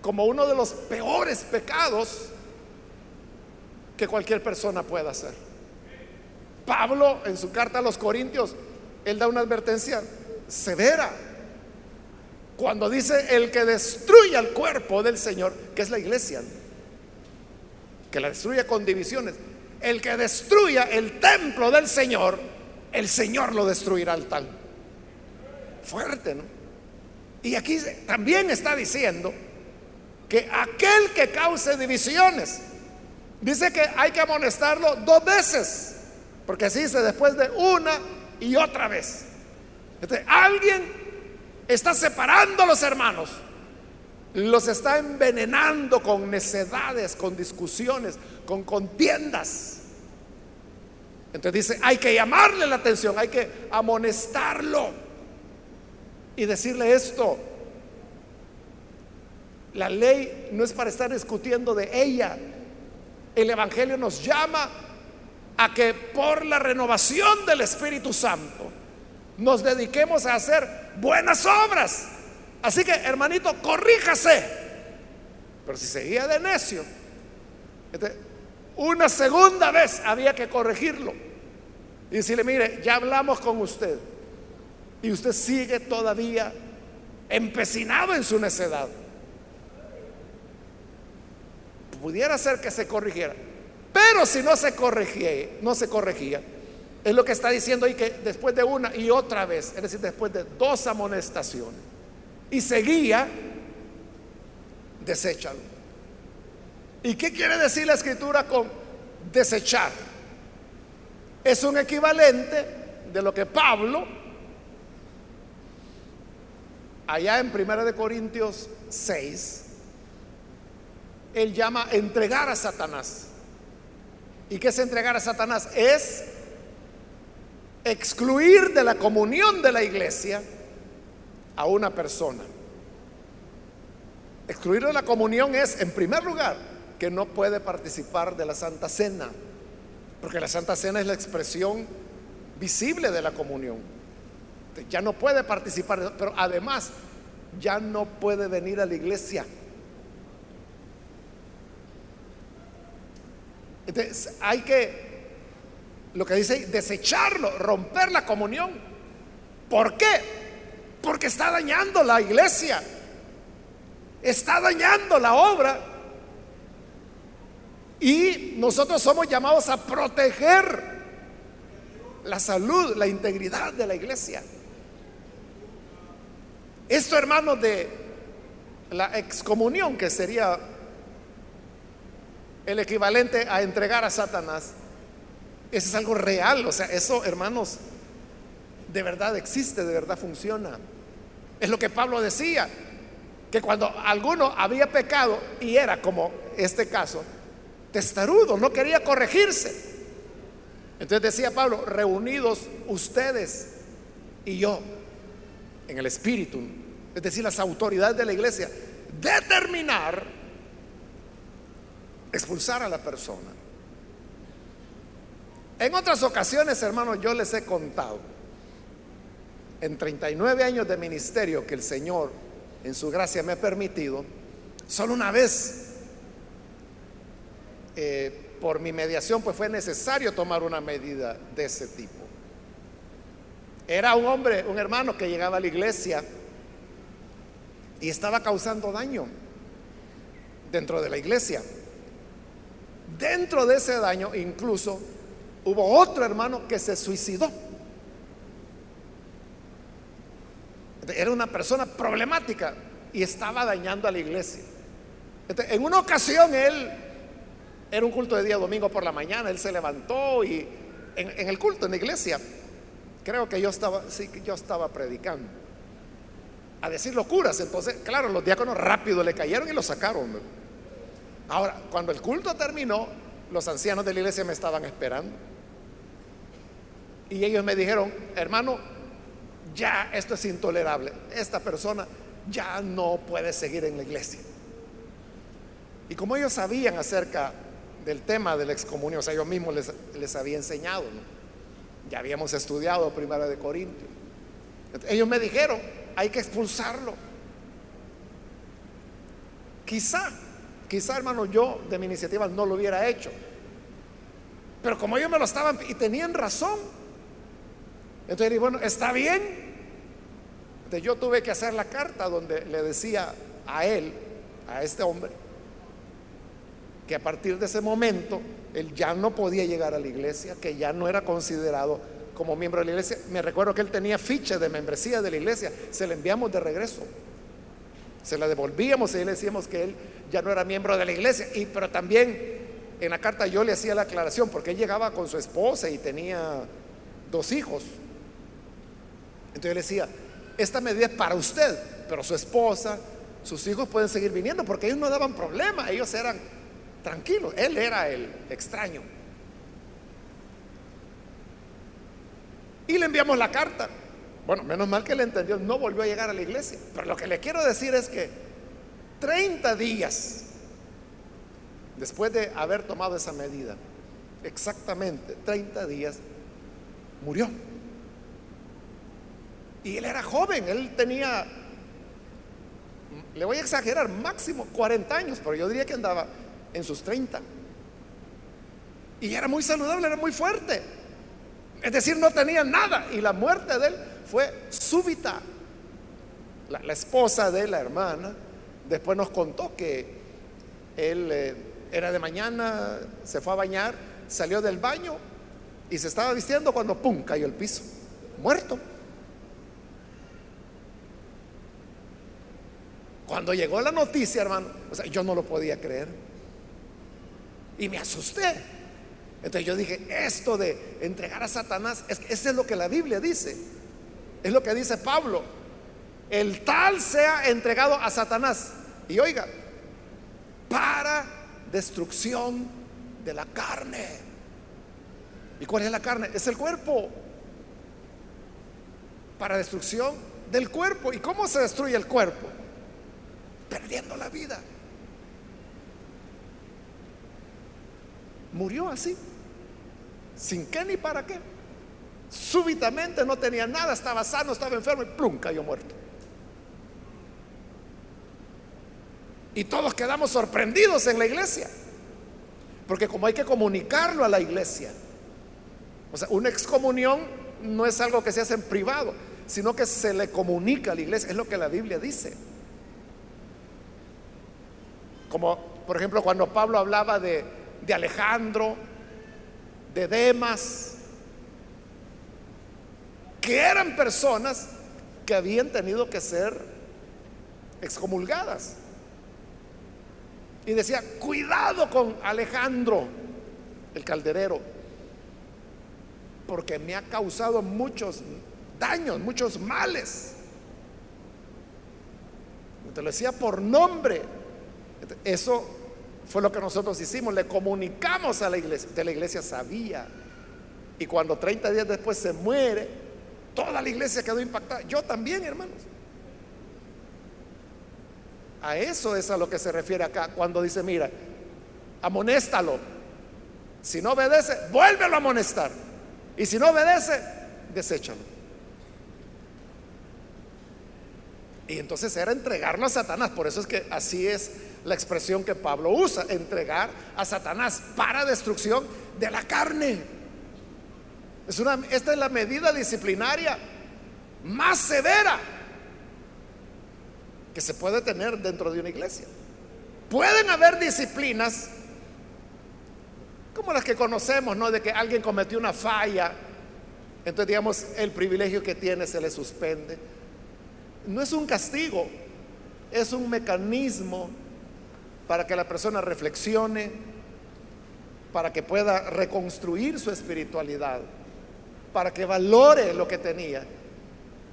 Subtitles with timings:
[0.00, 2.26] como uno de los peores pecados
[3.96, 5.32] que cualquier persona pueda hacer.
[6.64, 8.54] Pablo en su carta a los Corintios,
[9.04, 10.02] él da una advertencia
[10.48, 11.10] severa
[12.56, 16.42] cuando dice el que destruye al cuerpo del Señor, que es la iglesia.
[18.10, 19.34] que la destruya con divisiones.
[19.80, 22.38] El que destruya el templo del Señor,
[22.92, 24.48] el Señor lo destruirá al tal.
[25.82, 26.42] Fuerte, ¿no?
[27.42, 29.34] Y aquí también está diciendo
[30.28, 32.60] que aquel que cause divisiones,
[33.40, 35.96] dice que hay que amonestarlo dos veces,
[36.46, 37.92] porque así dice después de una
[38.40, 39.26] y otra vez.
[40.26, 41.06] alguien
[41.68, 43.30] está separando a los hermanos,
[44.34, 49.78] los está envenenando con necedades, con discusiones, con contiendas.
[51.32, 54.90] Entonces dice, hay que llamarle la atención, hay que amonestarlo
[56.36, 57.38] y decirle esto.
[59.76, 62.38] La ley no es para estar discutiendo de ella.
[63.34, 64.70] El Evangelio nos llama
[65.58, 68.72] a que por la renovación del Espíritu Santo
[69.36, 70.66] nos dediquemos a hacer
[70.98, 72.08] buenas obras.
[72.62, 74.44] Así que, hermanito, corríjase.
[75.66, 76.82] Pero si seguía de necio,
[77.92, 78.16] este,
[78.76, 81.12] una segunda vez había que corregirlo.
[82.10, 83.98] Y decirle, mire, ya hablamos con usted
[85.02, 86.50] y usted sigue todavía
[87.28, 88.88] empecinado en su necedad.
[92.00, 93.34] Pudiera ser que se corrigiera.
[93.92, 96.40] Pero si no se corregía, no se corregía,
[97.02, 100.00] es lo que está diciendo ahí que después de una y otra vez, es decir,
[100.00, 101.80] después de dos amonestaciones,
[102.50, 103.28] y seguía,
[105.04, 105.60] deséchalo.
[107.02, 108.68] ¿Y qué quiere decir la escritura con
[109.32, 109.92] desechar?
[111.44, 112.66] Es un equivalente
[113.12, 114.04] de lo que Pablo
[117.06, 119.65] allá en Primera de Corintios 6,
[121.36, 123.26] él llama entregar a Satanás.
[124.50, 125.68] ¿Y qué es entregar a Satanás?
[125.74, 126.24] Es
[127.84, 130.42] excluir de la comunión de la iglesia
[131.54, 132.42] a una persona.
[134.48, 136.56] Excluir de la comunión es, en primer lugar,
[136.98, 139.28] que no puede participar de la Santa Cena,
[140.20, 141.86] porque la Santa Cena es la expresión
[142.58, 143.96] visible de la comunión
[144.90, 146.90] ya no puede participar, pero además
[147.60, 149.44] ya no puede venir a la iglesia.
[153.86, 155.06] Entonces hay que,
[156.14, 158.70] lo que dice, desecharlo, romper la comunión.
[159.70, 160.20] ¿Por qué?
[161.02, 162.82] Porque está dañando la iglesia,
[164.22, 165.80] está dañando la obra.
[168.00, 170.96] Y nosotros somos llamados a proteger
[172.24, 174.42] la salud, la integridad de la iglesia.
[176.88, 177.88] Esto, hermanos, de
[178.90, 180.58] la excomunión, que sería
[182.66, 184.72] el equivalente a entregar a Satanás,
[185.70, 186.66] eso es algo real.
[186.66, 187.78] O sea, eso, hermanos,
[188.92, 190.78] de verdad existe, de verdad funciona.
[191.60, 192.68] Es lo que Pablo decía,
[193.50, 197.22] que cuando alguno había pecado y era como este caso,
[197.92, 199.94] testarudo, no quería corregirse.
[200.98, 203.68] Entonces decía Pablo, reunidos ustedes
[204.44, 204.80] y yo
[205.88, 206.60] en el espíritu,
[207.14, 208.68] es decir, las autoridades de la iglesia,
[209.20, 210.35] determinar
[212.36, 213.50] expulsar a la persona.
[215.78, 218.18] En otras ocasiones, hermanos, yo les he contado,
[219.80, 222.30] en 39 años de ministerio que el Señor
[222.82, 224.24] en su gracia me ha permitido,
[224.86, 225.86] solo una vez,
[227.94, 232.12] eh, por mi mediación, pues fue necesario tomar una medida de ese tipo.
[233.86, 236.24] Era un hombre, un hermano que llegaba a la iglesia
[238.00, 239.26] y estaba causando daño
[240.72, 241.62] dentro de la iglesia.
[243.18, 245.00] Dentro de ese daño incluso
[245.64, 247.50] hubo otro hermano que se suicidó.
[251.08, 252.74] Era una persona problemática
[253.12, 254.62] y estaba dañando a la iglesia.
[255.48, 256.90] en una ocasión él,
[257.90, 260.68] era un culto de día domingo por la mañana, él se levantó y
[261.14, 262.38] en, el culto en la iglesia
[263.26, 265.48] Creo que yo estaba, sí, yo estaba predicando.
[266.80, 267.58] A decir locuras.
[267.58, 270.38] Entonces, claro, los diáconos rápido le cayeron y lo sacaron.
[271.48, 273.08] Ahora, cuando el culto terminó,
[273.52, 275.30] los ancianos de la iglesia me estaban esperando.
[277.30, 278.78] Y ellos me dijeron, hermano,
[279.74, 281.12] ya esto es intolerable.
[281.34, 282.06] Esta persona
[282.50, 284.40] ya no puede seguir en la iglesia.
[286.08, 287.52] Y como ellos sabían acerca
[288.04, 291.04] del tema de la excomunión, o sea, yo mismo les, les había enseñado.
[292.10, 294.08] Ya habíamos estudiado Primera de Corintios.
[295.08, 295.80] Ellos me dijeron,
[296.14, 297.14] hay que expulsarlo.
[299.84, 300.30] Quizá,
[300.88, 303.30] quizá hermano, yo de mi iniciativa no lo hubiera hecho.
[304.82, 306.78] Pero como ellos me lo estaban y tenían razón.
[308.22, 309.42] Entonces dije, bueno, está bien.
[310.84, 313.34] Entonces yo tuve que hacer la carta donde le decía
[313.66, 314.12] a él,
[314.68, 315.32] a este hombre,
[317.06, 318.40] que a partir de ese momento
[318.74, 322.00] él ya no podía llegar a la iglesia, que ya no era considerado
[322.34, 323.18] como miembro de la iglesia.
[323.30, 326.60] Me recuerdo que él tenía ficha de membresía de la iglesia, se la enviamos de
[326.60, 327.02] regreso.
[328.26, 329.94] Se la devolvíamos y le decíamos que él
[330.32, 331.46] ya no era miembro de la iglesia.
[331.54, 332.58] Y, pero también
[333.00, 335.98] en la carta yo le hacía la aclaración, porque él llegaba con su esposa y
[335.98, 336.64] tenía
[337.30, 337.84] dos hijos.
[339.54, 340.08] Entonces yo le decía,
[340.58, 342.98] esta medida es para usted, pero su esposa,
[343.44, 346.40] sus hijos pueden seguir viniendo, porque ellos no daban problema, ellos eran
[347.04, 349.02] tranquilos, él era el extraño.
[352.88, 353.88] Y le enviamos la carta.
[354.46, 356.78] Bueno, menos mal que le entendió, no volvió a llegar a la iglesia.
[356.94, 358.30] Pero lo que le quiero decir es que
[359.20, 360.46] 30 días
[361.96, 363.76] después de haber tomado esa medida,
[364.42, 366.18] exactamente 30 días,
[367.24, 367.48] murió.
[369.82, 371.46] Y él era joven, él tenía,
[373.34, 376.26] le voy a exagerar, máximo 40 años, pero yo diría que andaba
[376.72, 377.40] en sus 30.
[379.20, 380.82] Y era muy saludable, era muy fuerte.
[381.82, 383.06] Es decir, no tenía nada.
[383.12, 383.94] Y la muerte de él
[384.26, 385.40] fue súbita.
[386.68, 388.34] La, esposa de la hermana
[388.88, 390.04] después nos contó que
[390.96, 391.54] él eh,
[391.92, 393.94] era de mañana, se fue a bañar,
[394.26, 395.16] salió del baño
[395.90, 397.22] y se estaba vistiendo cuando ¡pum!
[397.22, 397.82] cayó el piso,
[398.42, 398.78] muerto.
[403.26, 406.08] Cuando llegó la noticia, hermano, o sea, yo no lo podía creer.
[407.78, 408.54] Y me asusté.
[409.42, 413.20] Entonces yo dije, esto de entregar a Satanás, es eso es lo que la Biblia
[413.20, 413.56] dice.
[414.42, 415.42] Es lo que dice Pablo.
[416.30, 418.72] El tal sea entregado a Satanás.
[419.08, 419.46] Y oiga,
[420.68, 421.24] para
[421.70, 422.66] destrucción
[423.24, 424.06] de la carne.
[425.60, 426.30] ¿Y cuál es la carne?
[426.34, 427.08] Es el cuerpo.
[429.38, 430.14] Para destrucción
[430.50, 431.12] del cuerpo.
[431.12, 432.46] ¿Y cómo se destruye el cuerpo?
[433.68, 434.60] Perdiendo la vida.
[438.52, 439.16] Murió así
[440.36, 441.38] sin qué ni para qué.
[442.30, 445.94] Súbitamente no tenía nada, estaba sano, estaba enfermo y plum, cayó muerto.
[449.54, 451.68] Y todos quedamos sorprendidos en la iglesia.
[452.86, 454.92] Porque como hay que comunicarlo a la iglesia,
[456.12, 457.20] o sea, una excomunión
[457.62, 459.14] no es algo que se hace en privado,
[459.46, 462.34] sino que se le comunica a la iglesia, es lo que la Biblia dice.
[465.30, 467.44] Como por ejemplo cuando Pablo hablaba de,
[467.84, 468.76] de Alejandro,
[469.94, 470.96] de Demas,
[473.46, 474.70] que eran personas
[475.24, 476.60] que habían tenido que ser
[477.80, 478.74] excomulgadas.
[480.66, 483.06] Y decía, cuidado con Alejandro,
[483.94, 484.60] el calderero,
[486.48, 488.20] porque me ha causado muchos
[488.80, 490.32] daños, muchos males.
[492.92, 494.22] Te lo decía por nombre.
[495.22, 495.64] Eso
[496.28, 500.08] fue lo que nosotros hicimos, le comunicamos a la iglesia, de la iglesia sabía.
[500.98, 503.05] Y cuando 30 días después se muere,
[503.56, 504.82] toda la iglesia quedó impactada.
[504.82, 505.82] Yo también, hermanos.
[508.62, 511.10] A eso es a lo que se refiere acá cuando dice, mira,
[512.02, 512.78] amonéstalo.
[513.82, 515.72] Si no obedece, vuélvelo a amonestar.
[516.36, 517.20] Y si no obedece,
[517.74, 518.36] deséchalo.
[521.68, 523.30] Y entonces era entregarlo a Satanás.
[523.30, 524.52] Por eso es que así es
[524.84, 528.86] la expresión que Pablo usa, entregar a Satanás para destrucción
[529.18, 530.15] de la carne.
[531.48, 533.58] Esta es la medida disciplinaria
[534.44, 535.38] más severa
[537.54, 539.26] que se puede tener dentro de una iglesia.
[540.10, 541.70] Pueden haber disciplinas
[543.54, 544.70] como las que conocemos, ¿no?
[544.70, 546.32] De que alguien cometió una falla,
[547.24, 549.98] entonces digamos el privilegio que tiene se le suspende.
[551.06, 552.06] No es un castigo,
[552.92, 554.28] es un mecanismo
[555.26, 556.90] para que la persona reflexione,
[558.32, 561.00] para que pueda reconstruir su espiritualidad,
[561.96, 563.64] para que valore lo que tenía.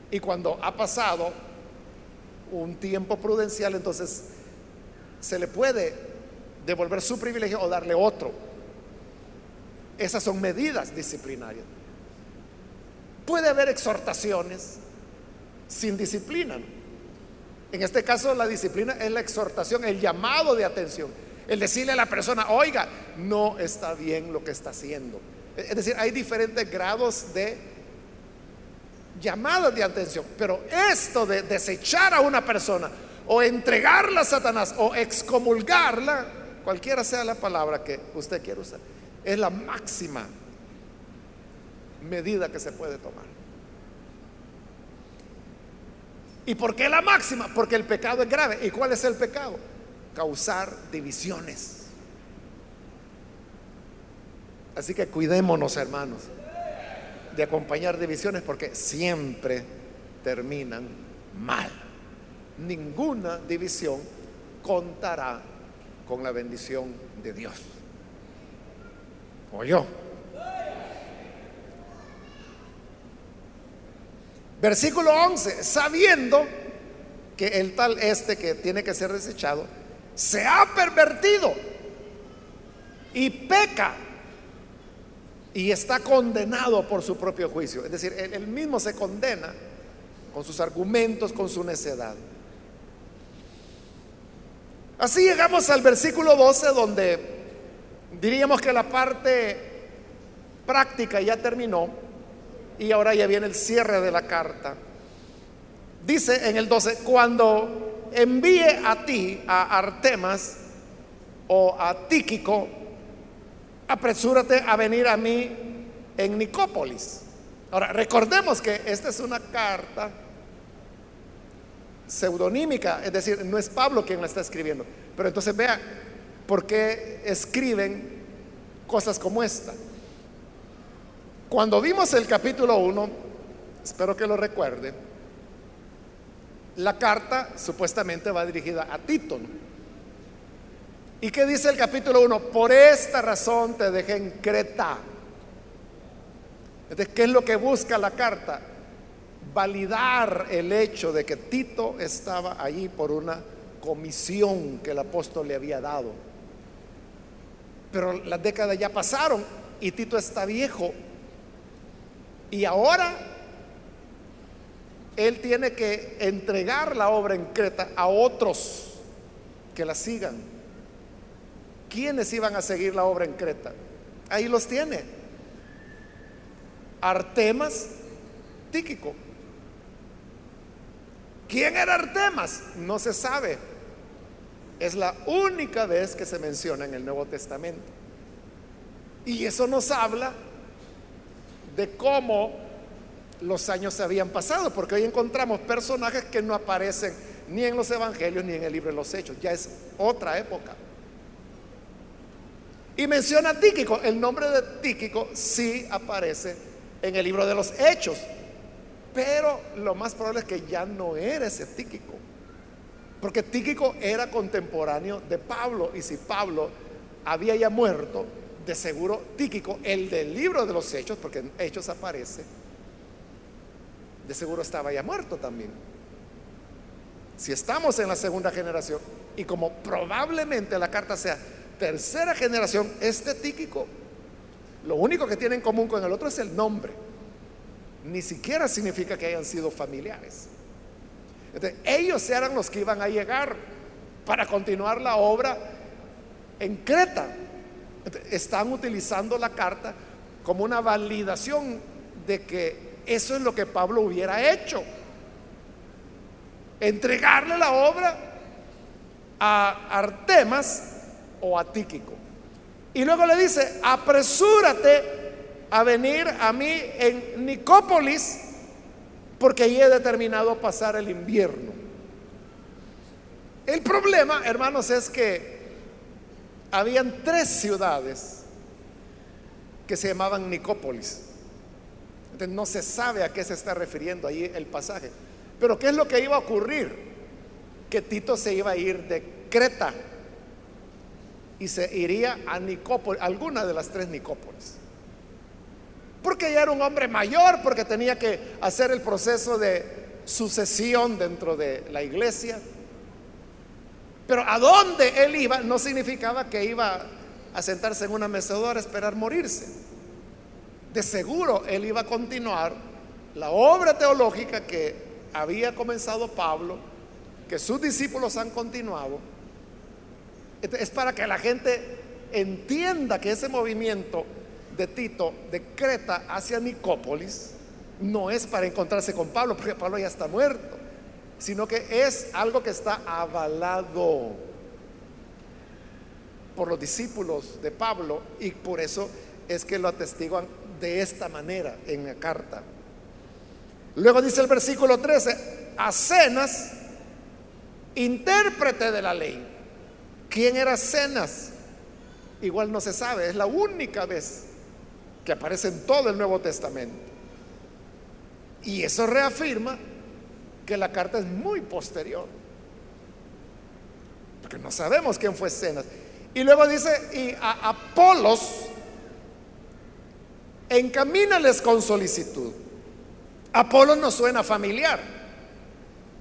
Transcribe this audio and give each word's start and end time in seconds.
Y 0.10 0.22
cuando 0.22 0.58
ha 0.64 0.78
pasado 0.78 1.34
un 2.54 2.78
tiempo 2.78 3.18
prudencial, 3.18 3.76
entonces 3.76 4.30
se 5.20 5.38
le 5.38 5.50
puede 5.50 5.94
devolver 6.66 7.02
su 7.02 7.20
privilegio 7.20 7.60
o 7.60 7.68
darle 7.68 7.94
otro. 7.94 8.32
Esas 9.98 10.24
son 10.24 10.40
medidas 10.40 10.96
disciplinarias. 10.96 11.66
Puede 13.26 13.50
haber 13.50 13.68
exhortaciones 13.68 14.78
sin 15.68 15.98
disciplina. 15.98 16.58
En 17.74 17.84
este 17.84 18.06
caso 18.06 18.34
la 18.34 18.48
disciplina 18.48 18.94
es 18.94 19.12
la 19.12 19.20
exhortación, 19.20 19.84
el 19.84 20.00
llamado 20.00 20.56
de 20.56 20.64
atención, 20.64 21.12
el 21.50 21.60
decirle 21.60 21.92
a 21.92 21.98
la 21.98 22.06
persona, 22.06 22.52
oiga, 22.52 22.88
no 23.18 23.60
está 23.60 23.96
bien 23.96 24.32
lo 24.32 24.46
que 24.46 24.52
está 24.52 24.70
haciendo. 24.70 25.20
Es 25.56 25.76
decir, 25.76 25.96
hay 25.98 26.12
diferentes 26.12 26.70
grados 26.70 27.34
de 27.34 27.58
llamadas 29.22 29.76
de 29.76 29.84
atención, 29.84 30.26
pero 30.38 30.64
esto 30.92 31.26
de 31.26 31.44
desechar 31.44 32.14
a 32.14 32.22
una 32.22 32.44
persona 32.44 32.90
o 33.28 33.42
entregarla 33.42 34.22
a 34.22 34.26
Satanás 34.26 34.74
o 34.78 34.96
excomulgarla, 34.96 36.26
cualquiera 36.64 37.04
sea 37.04 37.24
la 37.24 37.36
palabra 37.36 37.84
que 37.84 38.00
usted 38.16 38.42
quiera 38.42 38.62
usar, 38.62 38.80
es 39.24 39.38
la 39.38 39.50
máxima 39.50 40.26
medida 42.02 42.50
que 42.50 42.60
se 42.60 42.72
puede 42.72 42.98
tomar. 42.98 43.26
¿Y 46.46 46.56
por 46.56 46.76
qué 46.76 46.90
la 46.90 47.02
máxima? 47.02 47.48
Porque 47.54 47.76
el 47.76 47.86
pecado 47.86 48.24
es 48.24 48.30
grave. 48.30 48.60
¿Y 48.64 48.70
cuál 48.70 48.92
es 48.92 49.04
el 49.06 49.16
pecado? 49.16 49.58
Causar 50.14 50.74
divisiones. 50.92 51.83
Así 54.76 54.94
que 54.94 55.08
cuidémonos, 55.08 55.78
hermanos, 55.78 56.24
de 57.36 57.44
acompañar 57.44 58.00
divisiones 58.00 58.42
porque 58.42 58.74
siempre 58.74 59.64
terminan 60.24 60.88
mal. 61.40 61.70
Ninguna 62.58 63.38
división 63.38 64.00
contará 64.62 65.42
con 66.08 66.24
la 66.24 66.32
bendición 66.32 66.94
de 67.22 67.34
Dios. 67.34 67.54
O 69.52 69.64
yo. 69.64 69.86
Versículo 74.62 75.12
11, 75.12 75.64
sabiendo 75.64 76.46
que 77.36 77.48
el 77.48 77.76
tal 77.76 78.00
este 78.00 78.38
que 78.38 78.56
tiene 78.56 78.84
que 78.84 78.94
ser 78.94 79.12
desechado 79.12 79.66
se 80.16 80.46
ha 80.46 80.66
pervertido 80.74 81.54
y 83.14 83.30
peca 83.30 83.94
y 85.54 85.72
está 85.72 86.00
condenado 86.00 86.88
por 86.88 87.04
su 87.04 87.18
propio 87.18 87.50
juicio. 87.50 87.86
Es 87.86 87.92
decir, 87.92 88.14
él, 88.14 88.48
mismo 88.48 88.80
se 88.80 88.94
condena 88.96 89.54
con 90.34 90.44
sus 90.44 90.60
argumentos, 90.60 91.32
con 91.32 91.48
su 91.48 91.64
necedad. 91.64 92.16
Así 94.98 95.22
llegamos 95.22 95.70
al 95.70 95.82
versículo 95.82 96.36
12 96.36 96.68
donde 96.70 97.20
diríamos 98.20 98.62
que 98.62 98.74
la 98.74 98.84
parte 98.84 99.58
práctica 100.66 101.22
ya 101.22 101.38
terminó 101.38 101.90
y 102.80 102.92
ahora 102.92 103.14
ya 103.14 103.28
viene 103.28 103.46
el 103.46 103.56
cierre 103.56 104.02
de 104.02 104.12
la 104.12 104.24
carta. 104.24 104.76
Dice 106.06 106.50
en 106.50 106.58
el 106.58 106.68
12, 106.68 107.00
cuando 107.04 108.10
envíe 108.12 108.80
a 108.84 109.06
ti, 109.06 109.42
a 109.48 109.78
Artemas 109.78 110.58
o 111.48 111.76
a 111.80 112.08
Tíquico, 112.08 112.68
apresúrate 113.88 114.64
a 114.66 114.76
venir 114.76 115.08
a 115.08 115.18
mí 115.18 115.52
en 116.18 116.38
Nicópolis. 116.38 117.22
Ahora, 117.72 117.92
recordemos 117.92 118.62
que 118.62 118.82
esta 118.86 119.10
es 119.10 119.20
una 119.20 119.40
carta 119.40 120.12
pseudonímica, 122.08 123.04
es 123.04 123.12
decir, 123.12 123.44
no 123.44 123.58
es 123.58 123.70
Pablo 123.70 124.06
quien 124.06 124.22
la 124.22 124.28
está 124.28 124.42
escribiendo. 124.42 124.86
Pero 125.16 125.28
entonces 125.30 125.56
vean, 125.56 125.80
¿por 126.46 126.66
qué 126.66 127.22
escriben 127.26 128.22
cosas 128.88 129.18
como 129.18 129.42
esta? 129.42 129.74
Cuando 131.50 131.82
vimos 131.82 132.14
el 132.14 132.28
capítulo 132.28 132.78
1, 132.78 133.10
espero 133.84 134.16
que 134.16 134.28
lo 134.28 134.38
recuerde, 134.38 134.94
la 136.78 136.98
carta 136.98 137.50
supuestamente 137.58 138.32
va 138.32 138.46
dirigida 138.46 138.88
a 138.92 138.98
Tito. 138.98 139.40
¿Y 141.24 141.32
qué 141.32 141.46
dice 141.46 141.70
el 141.70 141.78
capítulo 141.78 142.20
1? 142.20 142.38
Por 142.52 142.74
esta 142.74 143.22
razón 143.22 143.78
te 143.78 143.90
dejé 143.92 144.18
en 144.18 144.30
Creta. 144.42 144.98
Entonces, 146.90 147.14
¿qué 147.16 147.24
es 147.24 147.30
lo 147.30 147.46
que 147.46 147.56
busca 147.56 147.98
la 147.98 148.12
carta? 148.12 148.60
Validar 149.54 150.48
el 150.52 150.74
hecho 150.74 151.14
de 151.14 151.24
que 151.24 151.38
Tito 151.38 151.96
estaba 151.98 152.62
allí 152.62 152.90
por 152.90 153.10
una 153.10 153.40
comisión 153.80 154.80
que 154.80 154.92
el 154.92 155.00
apóstol 155.00 155.48
le 155.48 155.56
había 155.56 155.80
dado. 155.80 156.12
Pero 157.94 158.12
las 158.26 158.44
décadas 158.44 158.78
ya 158.78 158.90
pasaron 158.90 159.46
y 159.80 159.94
Tito 159.94 160.18
está 160.18 160.44
viejo. 160.44 160.94
Y 162.52 162.66
ahora 162.66 163.16
él 165.16 165.40
tiene 165.40 165.72
que 165.72 166.18
entregar 166.20 166.98
la 166.98 167.08
obra 167.08 167.36
en 167.36 167.46
Creta 167.46 167.92
a 167.96 168.08
otros 168.08 168.96
que 169.74 169.86
la 169.86 169.96
sigan. 169.96 170.53
¿Quiénes 171.94 172.34
iban 172.34 172.56
a 172.56 172.62
seguir 172.64 172.96
la 172.96 173.04
obra 173.04 173.24
en 173.24 173.34
Creta? 173.34 173.72
Ahí 174.28 174.48
los 174.48 174.66
tiene. 174.66 175.02
Artemas, 177.00 177.86
Tíquico. 178.72 179.14
¿Quién 181.48 181.78
era 181.78 181.94
Artemas? 181.94 182.64
No 182.78 182.98
se 182.98 183.14
sabe. 183.14 183.60
Es 184.80 184.96
la 184.96 185.14
única 185.28 185.86
vez 185.86 186.16
que 186.16 186.26
se 186.26 186.40
menciona 186.40 186.86
en 186.86 186.96
el 186.96 187.06
Nuevo 187.06 187.28
Testamento. 187.28 187.84
Y 189.24 189.46
eso 189.46 189.68
nos 189.68 189.92
habla 189.92 190.34
de 191.76 191.92
cómo 191.96 192.54
los 193.40 193.70
años 193.70 193.94
se 193.94 194.02
habían 194.02 194.30
pasado, 194.30 194.74
porque 194.74 194.96
hoy 194.96 195.04
encontramos 195.04 195.60
personajes 195.60 196.24
que 196.24 196.42
no 196.42 196.56
aparecen 196.56 197.14
ni 197.50 197.66
en 197.66 197.78
los 197.78 197.92
evangelios 197.92 198.44
ni 198.44 198.54
en 198.54 198.64
el 198.64 198.74
libro 198.74 198.90
de 198.90 198.96
los 198.96 199.14
hechos. 199.14 199.38
Ya 199.40 199.52
es 199.52 199.70
otra 200.00 200.40
época. 200.40 200.74
Y 202.96 203.08
menciona 203.08 203.60
Tíquico. 203.60 204.00
El 204.02 204.20
nombre 204.20 204.50
de 204.50 204.62
Tíquico 204.82 205.30
sí 205.34 205.88
aparece 205.90 206.56
en 207.02 207.16
el 207.16 207.24
libro 207.24 207.46
de 207.46 207.56
los 207.56 207.74
Hechos. 207.80 208.18
Pero 209.14 209.60
lo 209.78 209.96
más 209.96 210.14
probable 210.16 210.42
es 210.42 210.46
que 210.46 210.62
ya 210.68 210.86
no 210.86 211.16
era 211.16 211.48
ese 211.48 211.66
Tíquico. 211.66 212.14
Porque 213.22 213.44
Tíquico 213.44 213.96
era 214.02 214.30
contemporáneo 214.30 215.22
de 215.22 215.38
Pablo. 215.38 215.92
Y 215.96 216.02
si 216.02 216.18
Pablo 216.18 216.70
había 217.26 217.56
ya 217.56 217.70
muerto, 217.70 218.26
de 218.66 218.76
seguro 218.76 219.22
Tíquico, 219.36 219.80
el 219.84 220.10
del 220.10 220.34
libro 220.34 220.66
de 220.66 220.74
los 220.74 220.94
Hechos, 220.94 221.18
porque 221.22 221.40
en 221.40 221.52
Hechos 221.58 221.90
aparece, 221.90 222.44
de 224.28 224.34
seguro 224.34 224.62
estaba 224.62 224.94
ya 224.94 225.04
muerto 225.04 225.38
también. 225.38 225.72
Si 227.36 227.52
estamos 227.52 228.00
en 228.00 228.08
la 228.08 228.16
segunda 228.16 228.52
generación, 228.52 229.00
y 229.36 229.44
como 229.44 229.72
probablemente 229.78 230.78
la 230.78 230.90
carta 230.90 231.18
sea 231.18 231.38
tercera 231.84 232.34
generación 232.34 232.90
este 233.02 233.34
Tíquico. 233.34 233.86
Lo 234.88 234.96
único 234.96 235.28
que 235.28 235.36
tiene 235.36 235.56
en 235.56 235.62
común 235.62 235.90
con 235.90 236.02
el 236.02 236.10
otro 236.14 236.30
es 236.30 236.40
el 236.40 236.56
nombre. 236.56 236.94
Ni 238.06 238.22
siquiera 238.22 238.70
significa 238.70 239.18
que 239.18 239.26
hayan 239.26 239.44
sido 239.44 239.70
familiares. 239.70 240.48
ellos 241.84 242.30
eran 242.30 242.56
los 242.56 242.70
que 242.70 242.80
iban 242.80 243.02
a 243.02 243.10
llegar 243.10 243.58
para 244.26 244.46
continuar 244.46 245.02
la 245.02 245.18
obra 245.18 245.58
en 246.58 246.78
Creta. 246.78 247.28
están 248.32 248.72
utilizando 248.72 249.38
la 249.38 249.50
carta 249.50 249.94
como 250.42 250.64
una 250.64 250.80
validación 250.80 251.82
de 252.26 252.44
que 252.44 252.94
eso 253.06 253.36
es 253.36 253.42
lo 253.42 253.54
que 253.54 253.66
Pablo 253.66 254.00
hubiera 254.04 254.54
hecho. 254.54 254.82
Entregarle 256.80 257.58
la 257.58 257.74
obra 257.74 258.18
a 259.38 259.90
Artemas 259.90 260.93
o 261.44 261.60
a 261.60 261.72
Tíquico. 261.72 262.14
Y 262.94 263.06
luego 263.06 263.26
le 263.26 263.36
dice, 263.36 263.80
apresúrate 263.84 265.04
a 265.70 265.84
venir 265.84 266.28
a 266.28 266.54
mí 266.54 266.72
en 266.72 267.46
Nicópolis, 267.46 268.40
porque 269.40 269.64
allí 269.64 269.82
he 269.82 269.90
determinado 269.90 270.60
pasar 270.60 270.96
el 270.96 271.10
invierno. 271.10 271.72
El 273.66 273.82
problema, 273.82 274.42
hermanos, 274.46 274.90
es 274.90 275.10
que 275.10 275.54
habían 276.72 277.24
tres 277.24 277.50
ciudades 277.50 278.44
que 279.88 279.98
se 279.98 280.08
llamaban 280.10 280.50
Nicópolis. 280.50 281.22
Entonces 282.32 282.56
no 282.56 282.66
se 282.66 282.82
sabe 282.82 283.24
a 283.24 283.34
qué 283.34 283.44
se 283.44 283.54
está 283.54 283.74
refiriendo 283.74 284.28
ahí 284.28 284.50
el 284.56 284.66
pasaje. 284.66 285.12
Pero 285.60 285.78
¿qué 285.78 285.90
es 285.90 285.96
lo 285.96 286.08
que 286.08 286.20
iba 286.20 286.36
a 286.36 286.40
ocurrir? 286.40 286.92
Que 287.90 288.02
Tito 288.02 288.38
se 288.38 288.54
iba 288.54 288.72
a 288.72 288.78
ir 288.78 289.08
de 289.08 289.24
Creta 289.50 289.94
y 291.60 291.68
se 291.68 291.96
iría 291.96 292.40
a 292.48 292.60
Nicópolis, 292.60 293.22
alguna 293.22 293.66
de 293.66 293.74
las 293.74 293.90
tres 293.90 294.08
Nicópolis. 294.08 294.76
Porque 296.22 296.52
ya 296.54 296.62
era 296.64 296.72
un 296.72 296.82
hombre 296.82 297.08
mayor, 297.08 297.60
porque 297.62 297.86
tenía 297.86 298.18
que 298.18 298.40
hacer 298.62 298.92
el 298.92 299.02
proceso 299.02 299.58
de 299.58 300.04
sucesión 300.26 301.18
dentro 301.18 301.56
de 301.56 301.86
la 301.92 302.02
iglesia. 302.02 302.60
Pero 304.28 304.44
a 304.48 304.58
dónde 304.58 305.24
él 305.24 305.36
iba 305.36 305.60
no 305.60 305.78
significaba 305.78 306.50
que 306.50 306.64
iba 306.64 307.06
a 307.54 307.62
sentarse 307.62 308.06
en 308.06 308.12
una 308.12 308.28
mecedora 308.28 308.80
a 308.80 308.82
esperar 308.82 309.16
morirse. 309.16 309.68
De 310.94 311.04
seguro 311.04 311.64
él 311.68 311.86
iba 311.86 312.02
a 312.02 312.06
continuar 312.06 312.74
la 313.36 313.50
obra 313.50 313.98
teológica 313.98 314.66
que 314.66 314.96
había 315.34 315.76
comenzado 315.76 316.30
Pablo, 316.30 316.78
que 317.50 317.60
sus 317.60 317.82
discípulos 317.82 318.38
han 318.38 318.50
continuado 318.52 319.20
es 320.72 320.90
para 320.90 321.14
que 321.14 321.28
la 321.28 321.38
gente 321.38 321.82
entienda 322.32 323.20
que 323.20 323.32
ese 323.32 323.50
movimiento 323.50 324.26
de 324.78 324.88
Tito 324.88 325.34
de 325.52 325.62
Creta 325.76 326.24
hacia 326.28 326.60
Nicópolis 326.60 327.52
no 328.02 328.32
es 328.32 328.48
para 328.48 328.66
encontrarse 328.66 329.14
con 329.14 329.30
Pablo, 329.30 329.56
porque 329.56 329.76
Pablo 329.76 329.98
ya 329.98 330.08
está 330.08 330.28
muerto, 330.28 330.78
sino 331.38 331.68
que 331.68 331.86
es 331.90 332.30
algo 332.34 332.64
que 332.64 332.72
está 332.72 333.02
avalado 333.06 334.32
por 336.56 336.68
los 336.68 336.80
discípulos 336.80 337.62
de 337.62 337.72
Pablo 337.72 338.22
y 338.40 338.52
por 338.52 338.80
eso 338.80 339.10
es 339.48 339.66
que 339.66 339.80
lo 339.80 339.88
atestiguan 339.88 340.48
de 340.80 341.02
esta 341.02 341.30
manera 341.30 341.78
en 341.88 342.06
la 342.06 342.16
carta. 342.16 342.62
Luego 343.96 344.22
dice 344.22 344.42
el 344.42 344.48
versículo 344.48 344.98
13, 344.98 345.74
a 345.78 345.92
cenas, 345.92 346.74
intérprete 347.96 348.92
de 348.92 349.02
la 349.02 349.14
ley. 349.14 349.53
¿Quién 350.34 350.58
era 350.58 350.76
Cenas? 350.78 351.52
Igual 352.42 352.72
no 352.72 352.82
se 352.82 352.92
sabe, 352.92 353.30
es 353.30 353.36
la 353.36 353.46
única 353.46 354.08
vez 354.08 354.46
que 355.24 355.32
aparece 355.32 355.68
en 355.68 355.86
todo 355.86 356.10
el 356.10 356.18
Nuevo 356.18 356.40
Testamento. 356.40 356.96
Y 358.64 358.82
eso 358.82 359.06
reafirma 359.06 359.78
que 360.66 360.76
la 360.76 360.92
carta 360.92 361.20
es 361.20 361.26
muy 361.26 361.62
posterior. 361.62 362.26
Porque 364.42 364.58
no 364.58 364.72
sabemos 364.72 365.20
quién 365.20 365.36
fue 365.36 365.52
Cenas. 365.52 365.86
Y 366.34 366.44
luego 366.44 366.68
dice, 366.68 366.90
y 367.14 367.36
a 367.40 367.70
Apolos, 367.70 368.42
encamínales 370.68 371.62
con 371.62 371.80
solicitud. 371.80 372.52
Apolos 373.54 373.98
nos 374.00 374.16
suena 374.16 374.42
familiar. 374.42 375.00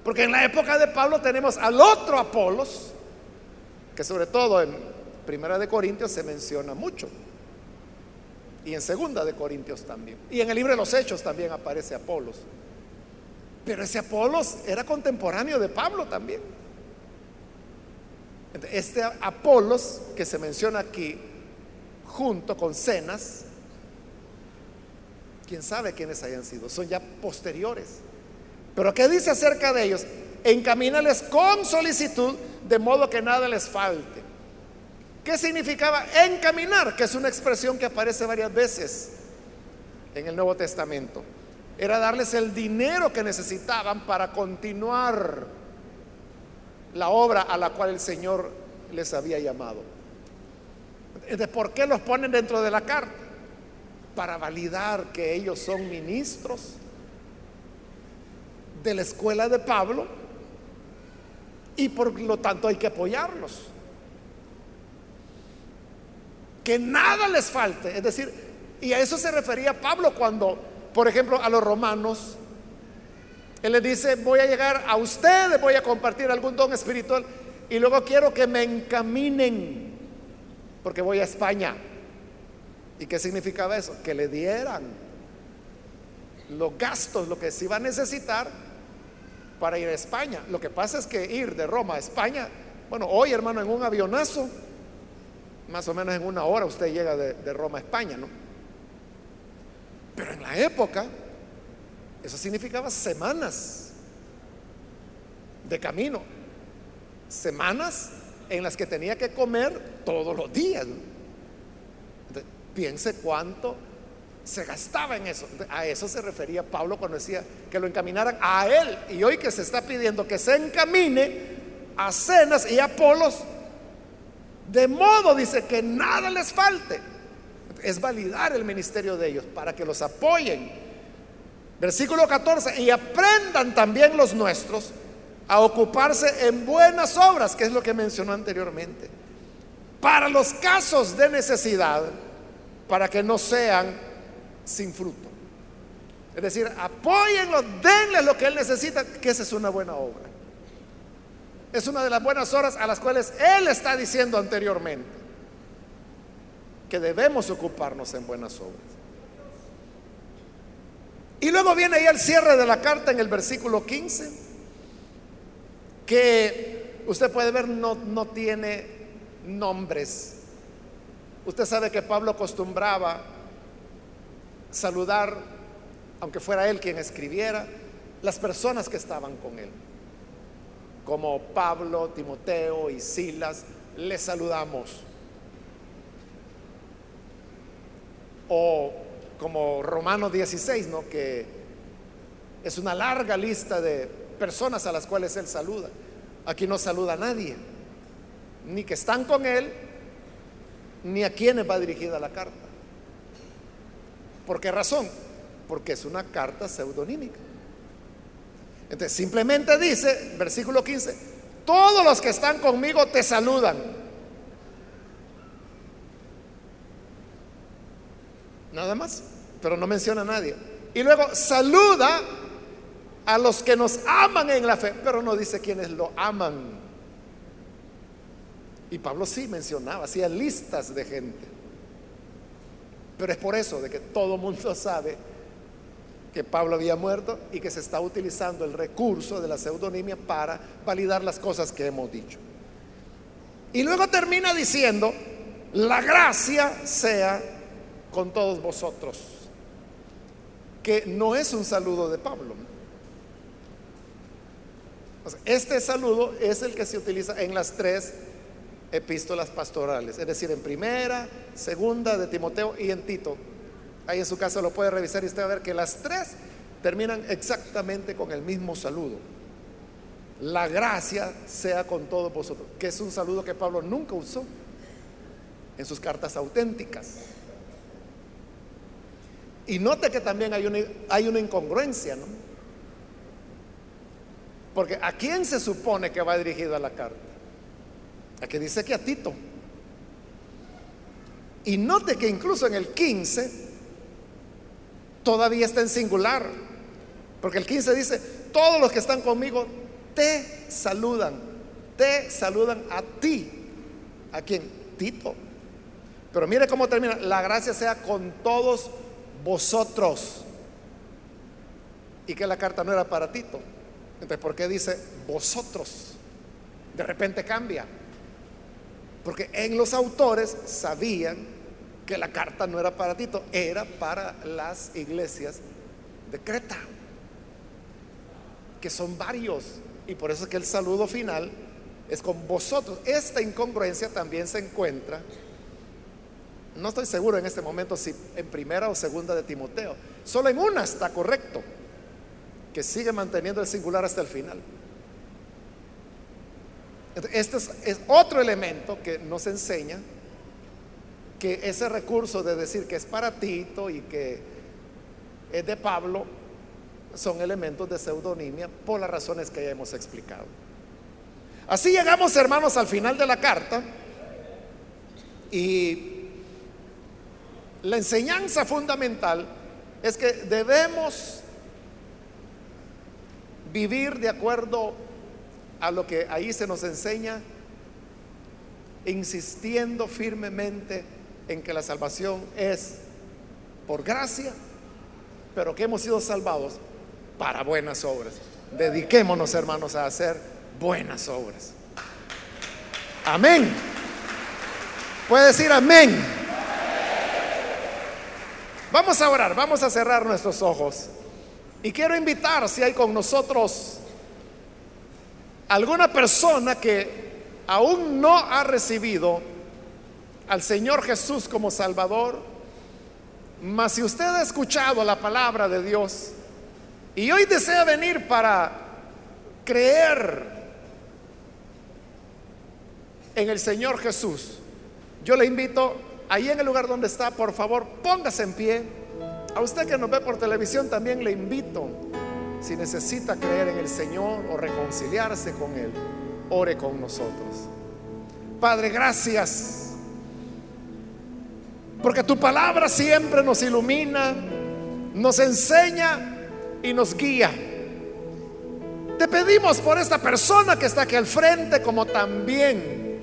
Porque 0.03 0.25
en 0.25 0.31
la 0.31 0.45
época 0.45 0.77
de 0.77 0.85
Pablo 0.89 1.19
tenemos 1.19 1.57
al 1.57 1.81
otro 1.81 2.19
Apolos, 2.19 2.93
que 3.95 4.03
sobre 4.03 4.27
todo 4.27 4.61
en 4.61 4.75
Primera 5.25 5.57
de 5.57 5.67
Corintios 5.67 6.11
se 6.11 6.23
menciona 6.23 6.73
mucho. 6.73 7.07
Y 8.65 8.73
en 8.73 8.81
Segunda 8.81 9.25
de 9.25 9.33
Corintios 9.33 9.83
también. 9.83 10.17
Y 10.29 10.41
en 10.41 10.49
el 10.49 10.55
libro 10.55 10.71
de 10.71 10.77
los 10.77 10.93
Hechos 10.93 11.21
también 11.21 11.51
aparece 11.51 11.95
Apolos. 11.95 12.37
Pero 13.65 13.83
ese 13.83 13.99
Apolos 13.99 14.57
era 14.67 14.83
contemporáneo 14.83 15.59
de 15.59 15.69
Pablo 15.69 16.05
también. 16.07 16.41
Este 18.71 19.03
Apolos 19.03 20.01
que 20.15 20.25
se 20.25 20.37
menciona 20.37 20.79
aquí, 20.79 21.19
junto 22.05 22.55
con 22.55 22.75
Cenas, 22.75 23.45
quién 25.47 25.63
sabe 25.63 25.93
quiénes 25.93 26.23
hayan 26.23 26.43
sido, 26.43 26.69
son 26.69 26.87
ya 26.87 26.99
posteriores. 27.21 27.99
Pero 28.75 28.93
¿qué 28.93 29.07
dice 29.07 29.29
acerca 29.29 29.73
de 29.73 29.83
ellos? 29.83 30.05
Encamínales 30.43 31.23
con 31.23 31.65
solicitud, 31.65 32.35
de 32.67 32.79
modo 32.79 33.09
que 33.09 33.21
nada 33.21 33.47
les 33.47 33.67
falte. 33.67 34.21
¿Qué 35.23 35.37
significaba 35.37 36.05
encaminar? 36.25 36.95
Que 36.95 37.05
es 37.05 37.15
una 37.15 37.29
expresión 37.29 37.77
que 37.77 37.85
aparece 37.85 38.25
varias 38.25 38.53
veces 38.53 39.11
en 40.15 40.27
el 40.27 40.35
Nuevo 40.35 40.55
Testamento. 40.55 41.23
Era 41.77 41.97
darles 41.97 42.33
el 42.33 42.53
dinero 42.53 43.13
que 43.13 43.23
necesitaban 43.23 44.05
para 44.05 44.31
continuar 44.31 45.47
la 46.93 47.09
obra 47.09 47.43
a 47.43 47.57
la 47.57 47.69
cual 47.71 47.91
el 47.91 47.99
Señor 47.99 48.51
les 48.91 49.13
había 49.13 49.39
llamado. 49.39 49.81
¿De 51.29 51.47
por 51.47 51.71
qué 51.71 51.87
los 51.87 52.01
ponen 52.01 52.31
dentro 52.31 52.61
de 52.61 52.69
la 52.69 52.81
carta? 52.81 53.13
Para 54.15 54.37
validar 54.37 55.05
que 55.13 55.33
ellos 55.33 55.57
son 55.57 55.89
ministros 55.89 56.73
de 58.83 58.93
la 58.93 59.01
escuela 59.01 59.47
de 59.47 59.59
Pablo 59.59 60.22
y 61.75 61.89
por 61.89 62.19
lo 62.19 62.37
tanto 62.37 62.67
hay 62.67 62.75
que 62.75 62.87
apoyarlos. 62.87 63.63
Que 66.63 66.79
nada 66.79 67.27
les 67.27 67.45
falte. 67.45 67.97
Es 67.97 68.03
decir, 68.03 68.31
y 68.81 68.93
a 68.93 68.99
eso 68.99 69.17
se 69.17 69.31
refería 69.31 69.79
Pablo 69.79 70.13
cuando, 70.13 70.57
por 70.93 71.07
ejemplo, 71.07 71.41
a 71.41 71.49
los 71.49 71.63
romanos, 71.63 72.37
él 73.61 73.71
les 73.71 73.83
dice, 73.83 74.15
voy 74.15 74.39
a 74.39 74.45
llegar 74.45 74.83
a 74.87 74.95
ustedes, 74.97 75.59
voy 75.59 75.75
a 75.75 75.81
compartir 75.81 76.29
algún 76.29 76.55
don 76.55 76.73
espiritual 76.73 77.25
y 77.69 77.79
luego 77.79 78.03
quiero 78.03 78.33
que 78.33 78.45
me 78.45 78.63
encaminen, 78.63 79.93
porque 80.83 81.01
voy 81.01 81.19
a 81.19 81.23
España. 81.23 81.75
¿Y 82.99 83.07
qué 83.07 83.17
significaba 83.19 83.77
eso? 83.77 83.95
Que 84.03 84.13
le 84.13 84.27
dieran 84.27 84.83
los 86.49 86.77
gastos, 86.77 87.27
lo 87.27 87.39
que 87.39 87.51
se 87.51 87.65
iba 87.65 87.77
a 87.77 87.79
necesitar 87.79 88.47
para 89.59 89.77
ir 89.77 89.87
a 89.87 89.93
España. 89.93 90.41
Lo 90.49 90.59
que 90.59 90.69
pasa 90.69 90.99
es 90.99 91.07
que 91.07 91.25
ir 91.25 91.55
de 91.55 91.67
Roma 91.67 91.95
a 91.95 91.99
España, 91.99 92.49
bueno, 92.89 93.07
hoy 93.07 93.31
hermano, 93.31 93.61
en 93.61 93.69
un 93.69 93.83
avionazo, 93.83 94.49
más 95.69 95.87
o 95.87 95.93
menos 95.93 96.13
en 96.15 96.23
una 96.23 96.43
hora 96.43 96.65
usted 96.65 96.93
llega 96.93 97.15
de, 97.15 97.53
Roma 97.53 97.77
a 97.77 97.81
España, 97.81 98.17
¿no? 98.17 98.27
Pero 100.15 100.33
en 100.33 100.41
la 100.41 100.57
época, 100.57 101.05
eso 102.21 102.37
significaba 102.37 102.89
semanas 102.89 103.93
de 105.67 105.79
camino, 105.79 106.21
semanas 107.29 108.11
en 108.49 108.61
las 108.61 108.77
que 108.77 108.85
tenía 108.85 109.17
que 109.17 109.33
comer 109.33 110.01
todos 110.05 110.35
los 110.35 110.51
días. 110.53 110.85
piense 112.75 113.15
cuánto 113.15 113.75
se 114.43 114.65
gastaba 114.65 115.17
en 115.17 115.27
eso. 115.27 115.47
A 115.69 115.85
eso 115.85 116.07
se 116.07 116.21
refería 116.21 116.63
Pablo 116.63 116.97
cuando 116.97 117.17
decía 117.17 117.43
que 117.71 117.79
lo 117.79 117.87
encaminaran 117.87 118.37
a 118.41 118.67
él. 118.67 118.97
Y 119.17 119.23
hoy 119.23 119.37
que 119.37 119.51
se 119.51 119.61
está 119.61 119.81
pidiendo 119.81 120.27
que 120.27 120.37
se 120.37 120.55
encamine 120.55 121.53
a 121.95 122.11
cenas 122.11 122.69
y 122.69 122.79
a 122.79 122.95
polos, 122.95 123.39
de 124.71 124.87
modo, 124.87 125.35
dice, 125.35 125.65
que 125.65 125.81
nada 125.81 126.29
les 126.29 126.51
falte. 126.51 126.99
Es 127.81 127.99
validar 127.99 128.55
el 128.55 128.63
ministerio 128.63 129.17
de 129.17 129.27
ellos 129.27 129.45
para 129.53 129.75
que 129.75 129.85
los 129.85 130.01
apoyen 130.01 130.83
Versículo 131.83 132.25
14, 132.25 132.81
y 132.81 132.89
aprendan 132.89 133.75
también 133.75 134.15
los 134.15 134.33
nuestros 134.33 134.91
a 135.49 135.59
ocuparse 135.59 136.47
en 136.47 136.65
buenas 136.65 137.17
obras, 137.17 137.57
que 137.57 137.65
es 137.65 137.73
lo 137.73 137.83
que 137.83 137.93
mencionó 137.93 138.31
anteriormente, 138.31 139.09
para 139.99 140.29
los 140.29 140.53
casos 140.53 141.17
de 141.17 141.27
necesidad, 141.27 142.03
para 142.87 143.09
que 143.09 143.21
no 143.21 143.37
sean 143.37 143.93
sin 144.65 144.93
fruto. 144.93 145.29
Es 146.35 146.41
decir, 146.41 146.67
apóyenlo, 146.77 147.61
denle 147.61 148.21
lo 148.23 148.35
que 148.37 148.47
él 148.47 148.55
necesita, 148.55 149.05
que 149.05 149.29
esa 149.29 149.43
es 149.43 149.53
una 149.53 149.69
buena 149.69 149.95
obra. 149.95 150.23
Es 151.71 151.87
una 151.87 152.03
de 152.03 152.09
las 152.09 152.23
buenas 152.23 152.53
obras 152.53 152.75
a 152.75 152.87
las 152.87 152.99
cuales 152.99 153.33
él 153.57 153.67
está 153.67 153.95
diciendo 153.95 154.37
anteriormente, 154.37 155.07
que 156.89 156.99
debemos 156.99 157.49
ocuparnos 157.49 158.13
en 158.13 158.25
buenas 158.25 158.59
obras. 158.59 158.93
Y 161.39 161.51
luego 161.51 161.75
viene 161.75 161.97
ahí 161.97 162.05
el 162.05 162.19
cierre 162.19 162.55
de 162.57 162.65
la 162.65 162.81
carta 162.81 163.11
en 163.11 163.19
el 163.19 163.27
versículo 163.27 163.85
15, 163.85 164.31
que 166.05 167.03
usted 167.05 167.31
puede 167.31 167.51
ver 167.51 167.67
no, 167.67 167.95
no 167.95 168.27
tiene 168.27 168.85
nombres. 169.45 170.35
Usted 171.45 171.65
sabe 171.65 171.91
que 171.91 172.01
Pablo 172.01 172.31
acostumbraba 172.31 173.21
saludar, 174.73 175.37
aunque 176.19 176.39
fuera 176.39 176.69
él 176.69 176.79
quien 176.79 176.97
escribiera, 176.97 177.67
las 178.21 178.39
personas 178.39 178.89
que 178.89 178.97
estaban 178.97 179.37
con 179.37 179.59
él. 179.59 179.69
Como 181.05 181.39
Pablo, 181.39 182.09
Timoteo 182.09 182.89
y 182.89 182.99
Silas, 182.99 183.65
les 183.97 184.21
saludamos. 184.21 185.01
O 188.49 188.91
como 189.39 189.83
Romanos 189.83 190.31
16, 190.31 190.87
¿no? 190.87 191.07
que 191.09 191.45
es 192.63 192.77
una 192.77 192.95
larga 192.95 193.35
lista 193.35 193.81
de 193.81 194.07
personas 194.39 194.85
a 194.87 194.91
las 194.91 195.05
cuales 195.05 195.35
él 195.37 195.47
saluda. 195.47 195.89
Aquí 196.45 196.67
no 196.67 196.77
saluda 196.77 197.13
a 197.13 197.17
nadie, 197.17 197.55
ni 198.65 198.83
que 198.83 198.93
están 198.93 199.25
con 199.25 199.45
él, 199.45 199.71
ni 201.03 201.23
a 201.23 201.33
quienes 201.33 201.69
va 201.69 201.79
dirigida 201.79 202.19
la 202.19 202.29
carta. 202.29 202.63
¿Por 204.45 204.59
qué 204.59 204.71
razón? 204.71 205.07
Porque 205.67 205.93
es 205.93 206.05
una 206.05 206.23
carta 206.23 206.67
pseudonímica. 206.67 207.39
Entonces, 208.89 209.11
simplemente 209.11 209.77
dice, 209.77 210.35
versículo 210.37 210.83
15, 210.83 211.15
todos 211.65 212.03
los 212.03 212.21
que 212.21 212.29
están 212.29 212.59
conmigo 212.59 213.07
te 213.07 213.23
saludan. 213.23 213.77
Nada 218.73 218.95
más 218.95 219.23
pero 219.63 219.77
no 219.77 219.87
menciona 219.87 220.21
a 220.21 220.25
nadie. 220.25 220.53
Y 220.93 221.01
luego 221.01 221.33
saluda 221.33 222.21
a 223.25 223.37
los 223.37 223.63
que 223.63 223.77
nos 223.77 224.01
aman 224.05 224.49
en 224.49 224.67
la 224.67 224.75
fe, 224.75 224.93
pero 225.03 225.23
no 225.23 225.35
dice 225.37 225.61
quienes 225.61 225.89
lo 225.89 226.11
aman. 226.17 226.83
Y 228.91 228.99
Pablo 228.99 229.25
sí 229.25 229.47
mencionaba, 229.47 230.03
hacía 230.03 230.27
listas 230.27 230.93
de 230.93 231.05
gente. 231.05 231.52
Pero 233.17 233.31
es 233.31 233.37
por 233.37 233.55
eso 233.55 233.81
de 233.81 233.89
que 233.89 233.99
todo 233.99 234.37
mundo 234.37 234.73
sabe 234.75 235.17
que 236.33 236.43
Pablo 236.43 236.75
había 236.75 236.95
muerto 236.95 237.39
y 237.51 237.59
que 237.59 237.69
se 237.69 237.79
está 237.79 238.01
utilizando 238.01 238.65
el 238.65 238.73
recurso 238.73 239.39
de 239.39 239.47
la 239.47 239.57
pseudonimia 239.57 240.15
para 240.15 240.59
validar 240.85 241.23
las 241.23 241.37
cosas 241.37 241.71
que 241.71 241.85
hemos 241.85 242.11
dicho. 242.11 242.39
Y 243.71 243.83
luego 243.83 244.07
termina 244.07 244.53
diciendo, 244.53 245.13
la 245.73 246.01
gracia 246.01 246.85
sea 246.85 247.41
con 248.11 248.31
todos 248.31 248.61
vosotros 248.61 249.19
que 250.83 251.05
no 251.07 251.35
es 251.35 251.53
un 251.53 251.63
saludo 251.63 252.09
de 252.09 252.17
Pablo. 252.17 252.53
Este 255.45 255.79
saludo 255.79 256.33
es 256.41 256.61
el 256.61 256.75
que 256.75 256.85
se 256.85 256.97
utiliza 256.97 257.41
en 257.41 257.55
las 257.55 257.71
tres 257.71 258.13
epístolas 258.93 259.49
pastorales, 259.49 260.19
es 260.19 260.27
decir, 260.27 260.51
en 260.51 260.59
primera, 260.59 261.27
segunda 261.55 262.15
de 262.15 262.27
Timoteo 262.27 262.75
y 262.77 262.91
en 262.91 263.01
Tito. 263.01 263.35
Ahí 264.05 264.19
en 264.19 264.25
su 264.25 264.37
casa 264.37 264.61
lo 264.61 264.69
puede 264.69 264.91
revisar 264.91 265.23
y 265.23 265.27
usted 265.27 265.41
va 265.41 265.45
a 265.45 265.49
ver 265.49 265.61
que 265.61 265.73
las 265.73 265.95
tres 265.97 266.33
terminan 266.83 267.25
exactamente 267.27 268.13
con 268.13 268.31
el 268.31 268.43
mismo 268.43 268.75
saludo. 268.75 269.17
La 270.41 270.67
gracia 270.67 271.33
sea 271.47 271.87
con 271.87 272.05
todos 272.05 272.31
vosotros, 272.31 272.67
que 272.77 272.87
es 272.87 273.01
un 273.01 273.11
saludo 273.11 273.43
que 273.43 273.55
Pablo 273.55 273.81
nunca 273.81 274.13
usó 274.13 274.45
en 275.75 275.85
sus 275.85 275.99
cartas 275.99 276.37
auténticas. 276.37 277.15
Y 279.65 279.79
note 279.79 280.11
que 280.11 280.21
también 280.21 280.53
hay 280.53 280.67
una, 280.67 280.79
hay 281.09 281.27
una 281.27 281.39
incongruencia, 281.39 282.15
¿no? 282.15 282.25
Porque 284.75 284.99
¿a 285.01 285.13
quién 285.13 285.45
se 285.45 285.59
supone 285.59 286.11
que 286.11 286.21
va 286.21 286.37
dirigida 286.37 286.77
la 286.77 286.91
carta? 286.91 287.32
A 288.43 288.47
que 288.47 288.59
dice 288.59 288.83
que 288.83 288.93
a 288.93 288.99
Tito. 288.99 289.33
Y 291.63 291.77
note 291.77 292.17
que 292.17 292.27
incluso 292.27 292.67
en 292.67 292.73
el 292.73 292.89
15 292.89 293.49
todavía 295.23 295.65
está 295.65 295.79
en 295.79 295.87
singular. 295.87 296.45
Porque 297.41 297.57
el 297.57 297.65
15 297.65 297.95
dice, 297.95 298.19
todos 298.51 298.81
los 298.81 298.91
que 298.91 298.99
están 298.99 299.21
conmigo 299.21 299.65
te 300.13 300.69
saludan, 300.69 301.39
te 301.95 302.29
saludan 302.29 302.83
a 302.91 303.01
ti. 303.01 303.49
¿A 304.33 304.41
quién? 304.41 304.69
Tito. 304.97 305.35
Pero 306.33 306.45
mire 306.45 306.67
cómo 306.67 306.89
termina, 306.89 307.15
la 307.15 307.41
gracia 307.41 307.73
sea 307.73 308.01
con 308.01 308.33
todos 308.43 308.91
vosotros. 309.45 310.43
Y 312.27 312.35
que 312.35 312.45
la 312.45 312.57
carta 312.57 312.83
no 312.83 312.91
era 312.91 313.05
para 313.05 313.31
Tito. 313.31 313.61
Entonces, 314.15 314.37
¿por 314.37 314.53
qué 314.53 314.67
dice 314.67 314.97
vosotros? 315.29 316.15
De 316.93 317.03
repente 317.03 317.45
cambia. 317.45 317.85
Porque 319.23 319.49
en 319.53 319.77
los 319.77 319.93
autores 319.93 320.55
sabían 320.65 321.37
que 322.05 322.17
la 322.17 322.31
carta 322.31 322.67
no 322.67 322.79
era 322.79 322.95
para 322.95 323.15
Tito, 323.15 323.43
era 323.51 323.85
para 323.85 324.35
las 324.45 324.91
iglesias 324.95 325.59
de 326.31 326.39
Creta, 326.39 326.77
que 328.81 328.89
son 328.89 329.17
varios. 329.17 329.65
Y 330.07 330.15
por 330.15 330.31
eso 330.31 330.43
es 330.43 330.49
que 330.49 330.57
el 330.57 330.65
saludo 330.65 331.07
final 331.07 331.51
es 332.09 332.21
con 332.21 332.47
vosotros. 332.47 332.99
Esta 333.05 333.41
incongruencia 333.41 334.09
también 334.09 334.47
se 334.47 334.59
encuentra, 334.59 335.21
no 336.75 336.89
estoy 336.89 337.05
seguro 337.05 337.37
en 337.37 337.45
este 337.45 337.61
momento 337.61 337.95
si 337.95 338.13
en 338.35 338.47
primera 338.47 338.89
o 338.89 338.95
segunda 338.95 339.35
de 339.35 339.43
Timoteo, 339.43 339.95
solo 340.23 340.49
en 340.49 340.57
una 340.57 340.83
está 340.83 341.09
correcto, 341.09 341.61
que 342.73 342.83
sigue 342.83 343.11
manteniendo 343.11 343.61
el 343.61 343.67
singular 343.67 344.03
hasta 344.03 344.21
el 344.21 344.27
final. 344.27 344.59
Este 347.31 347.57
es, 347.57 347.99
otro 348.07 348.41
elemento 348.41 348.97
que 349.03 349.19
nos 349.19 349.45
enseña 349.45 349.99
que 351.39 351.59
ese 351.63 351.89
recurso 351.89 352.41
de 352.41 352.55
decir 352.55 352.87
que 352.87 352.95
es 352.95 353.05
para 353.05 353.31
Tito 353.31 353.89
y 353.89 354.01
que 354.01 354.39
es 355.51 355.65
de 355.65 355.77
Pablo 355.77 356.25
son 357.13 357.41
elementos 357.41 357.87
de 357.89 357.99
pseudonimia 357.99 358.67
por 358.67 358.99
las 358.99 359.09
razones 359.09 359.51
que 359.51 359.63
ya 359.63 359.71
hemos 359.71 359.93
explicado. 359.93 360.45
Así 361.67 361.91
llegamos, 361.91 362.35
hermanos, 362.35 362.75
al 362.77 362.87
final 362.87 363.17
de 363.17 363.27
la 363.27 363.37
carta 363.39 363.83
y 365.51 366.29
la 367.83 367.97
enseñanza 367.97 368.65
fundamental 368.65 369.45
es 370.01 370.17
que 370.17 370.33
debemos 370.33 371.41
vivir 373.71 374.19
de 374.19 374.29
acuerdo 374.29 374.93
a 375.83 375.91
lo 375.91 376.07
que 376.07 376.25
ahí 376.29 376.53
se 376.53 376.65
nos 376.65 376.81
enseña, 376.85 377.41
insistiendo 379.05 380.07
firmemente 380.07 381.03
en 381.49 381.61
que 381.61 381.73
la 381.73 381.81
salvación 381.81 382.41
es 382.55 382.99
por 383.85 384.01
gracia, 384.01 384.53
pero 385.53 385.75
que 385.75 385.83
hemos 385.83 386.01
sido 386.01 386.21
salvados 386.21 386.75
para 387.37 387.63
buenas 387.63 388.05
obras. 388.05 388.35
Dediquémonos, 388.77 389.53
hermanos, 389.55 389.95
a 389.95 390.05
hacer 390.05 390.39
buenas 390.79 391.27
obras. 391.27 391.73
Amén. 393.25 393.69
Puede 395.27 395.47
decir 395.47 395.69
amén. 395.69 396.17
Vamos 398.89 399.21
a 399.21 399.29
orar, 399.29 399.53
vamos 399.53 399.83
a 399.83 399.89
cerrar 399.89 400.25
nuestros 400.25 400.61
ojos. 400.61 401.09
Y 401.83 401.91
quiero 401.91 402.15
invitar, 402.15 402.69
si 402.69 402.81
hay 402.81 402.93
con 402.93 403.13
nosotros 403.13 403.99
alguna 405.67 406.11
persona 406.11 406.75
que 406.75 407.23
aún 407.67 408.19
no 408.21 408.37
ha 408.37 408.63
recibido 408.63 409.41
al 410.47 410.61
Señor 410.61 411.03
Jesús 411.03 411.47
como 411.47 411.71
Salvador, 411.71 412.39
mas 413.61 413.93
si 413.93 414.03
usted 414.03 414.25
ha 414.25 414.41
escuchado 414.41 415.03
la 415.03 415.19
palabra 415.19 415.69
de 415.69 415.81
Dios 415.81 416.31
y 417.15 417.31
hoy 417.31 417.45
desea 417.45 417.83
venir 417.85 418.27
para 418.27 418.71
creer 419.63 420.43
en 423.35 423.49
el 423.49 423.59
Señor 423.59 423.97
Jesús, 423.99 424.59
yo 425.23 425.35
le 425.35 425.45
invito 425.45 425.95
ahí 426.27 426.49
en 426.49 426.59
el 426.59 426.65
lugar 426.65 426.87
donde 426.87 427.07
está, 427.07 427.31
por 427.31 427.53
favor, 427.53 427.85
póngase 428.03 428.43
en 428.43 428.53
pie. 428.53 428.83
A 429.55 429.61
usted 429.61 429.87
que 429.87 429.97
nos 429.97 430.09
ve 430.09 430.19
por 430.19 430.37
televisión 430.37 430.89
también 430.89 431.23
le 431.23 431.31
invito, 431.31 431.87
si 432.63 432.77
necesita 432.77 433.35
creer 433.35 433.67
en 433.67 433.77
el 433.77 433.89
Señor 433.89 434.45
o 434.49 434.55
reconciliarse 434.55 435.51
con 435.53 435.77
Él, 435.77 435.91
ore 436.49 436.77
con 436.77 436.99
nosotros. 436.99 437.67
Padre, 438.59 438.89
gracias. 438.89 439.91
Porque 442.01 442.23
tu 442.23 442.37
palabra 442.37 442.87
siempre 442.87 443.43
nos 443.43 443.61
ilumina, 443.61 444.33
nos 445.13 445.39
enseña 445.39 446.37
y 446.81 446.93
nos 446.93 447.15
guía. 447.15 447.51
Te 449.19 449.27
pedimos 449.27 449.79
por 449.79 449.97
esta 449.97 450.17
persona 450.17 450.77
que 450.77 450.85
está 450.85 451.01
aquí 451.01 451.15
al 451.15 451.25
frente, 451.25 451.81
como 451.81 452.05
también 452.05 453.19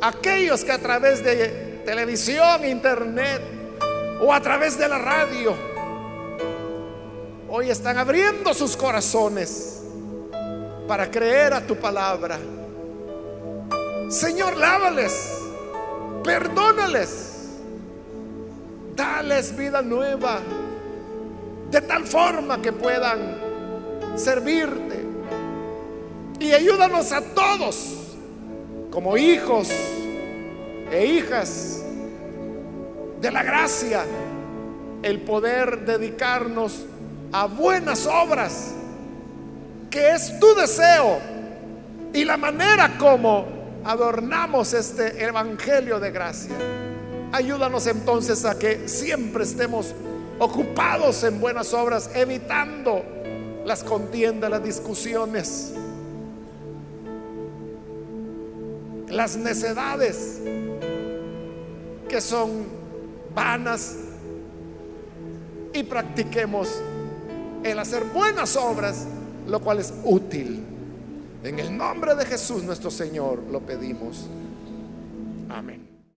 aquellos 0.00 0.62
que 0.62 0.72
a 0.72 0.78
través 0.78 1.24
de 1.24 1.82
televisión, 1.86 2.64
internet 2.64 3.40
o 4.20 4.32
a 4.32 4.40
través 4.40 4.78
de 4.78 4.88
la 4.88 4.98
radio, 4.98 5.73
hoy 7.56 7.70
están 7.70 7.96
abriendo 7.98 8.52
sus 8.52 8.76
corazones 8.76 9.80
para 10.88 11.08
creer 11.08 11.54
a 11.54 11.64
tu 11.64 11.76
palabra. 11.76 12.36
Señor, 14.08 14.56
lávales, 14.56 15.38
perdónales, 16.24 17.60
dales 18.96 19.56
vida 19.56 19.82
nueva 19.82 20.40
de 21.70 21.80
tal 21.80 22.04
forma 22.04 22.60
que 22.60 22.72
puedan 22.72 23.38
servirte. 24.16 25.04
Y 26.40 26.50
ayúdanos 26.54 27.12
a 27.12 27.20
todos, 27.20 28.16
como 28.90 29.16
hijos 29.16 29.70
e 30.90 31.06
hijas 31.06 31.84
de 33.20 33.30
la 33.30 33.44
gracia, 33.44 34.04
el 35.04 35.20
poder 35.20 35.84
dedicarnos 35.84 36.86
a 37.34 37.46
buenas 37.46 38.06
obras, 38.06 38.70
que 39.90 40.12
es 40.12 40.38
tu 40.38 40.54
deseo 40.54 41.18
y 42.12 42.24
la 42.24 42.36
manera 42.36 42.96
como 42.96 43.44
adornamos 43.82 44.72
este 44.72 45.20
evangelio 45.24 45.98
de 45.98 46.12
gracia. 46.12 46.54
Ayúdanos 47.32 47.88
entonces 47.88 48.44
a 48.44 48.56
que 48.56 48.88
siempre 48.88 49.42
estemos 49.42 49.96
ocupados 50.38 51.24
en 51.24 51.40
buenas 51.40 51.74
obras, 51.74 52.08
evitando 52.14 53.04
las 53.64 53.82
contiendas, 53.82 54.48
las 54.48 54.62
discusiones, 54.62 55.72
las 59.08 59.36
necedades 59.36 60.38
que 62.08 62.20
son 62.20 62.64
vanas 63.34 63.96
y 65.72 65.82
practiquemos 65.82 66.80
el 67.64 67.78
hacer 67.78 68.04
buenas 68.04 68.56
obras, 68.56 69.06
lo 69.48 69.60
cual 69.60 69.80
es 69.80 69.92
útil. 70.04 70.62
En 71.42 71.58
el 71.58 71.76
nombre 71.76 72.14
de 72.14 72.24
Jesús 72.24 72.62
nuestro 72.62 72.90
Señor 72.90 73.42
lo 73.50 73.60
pedimos. 73.60 74.26
Amén. 75.48 75.83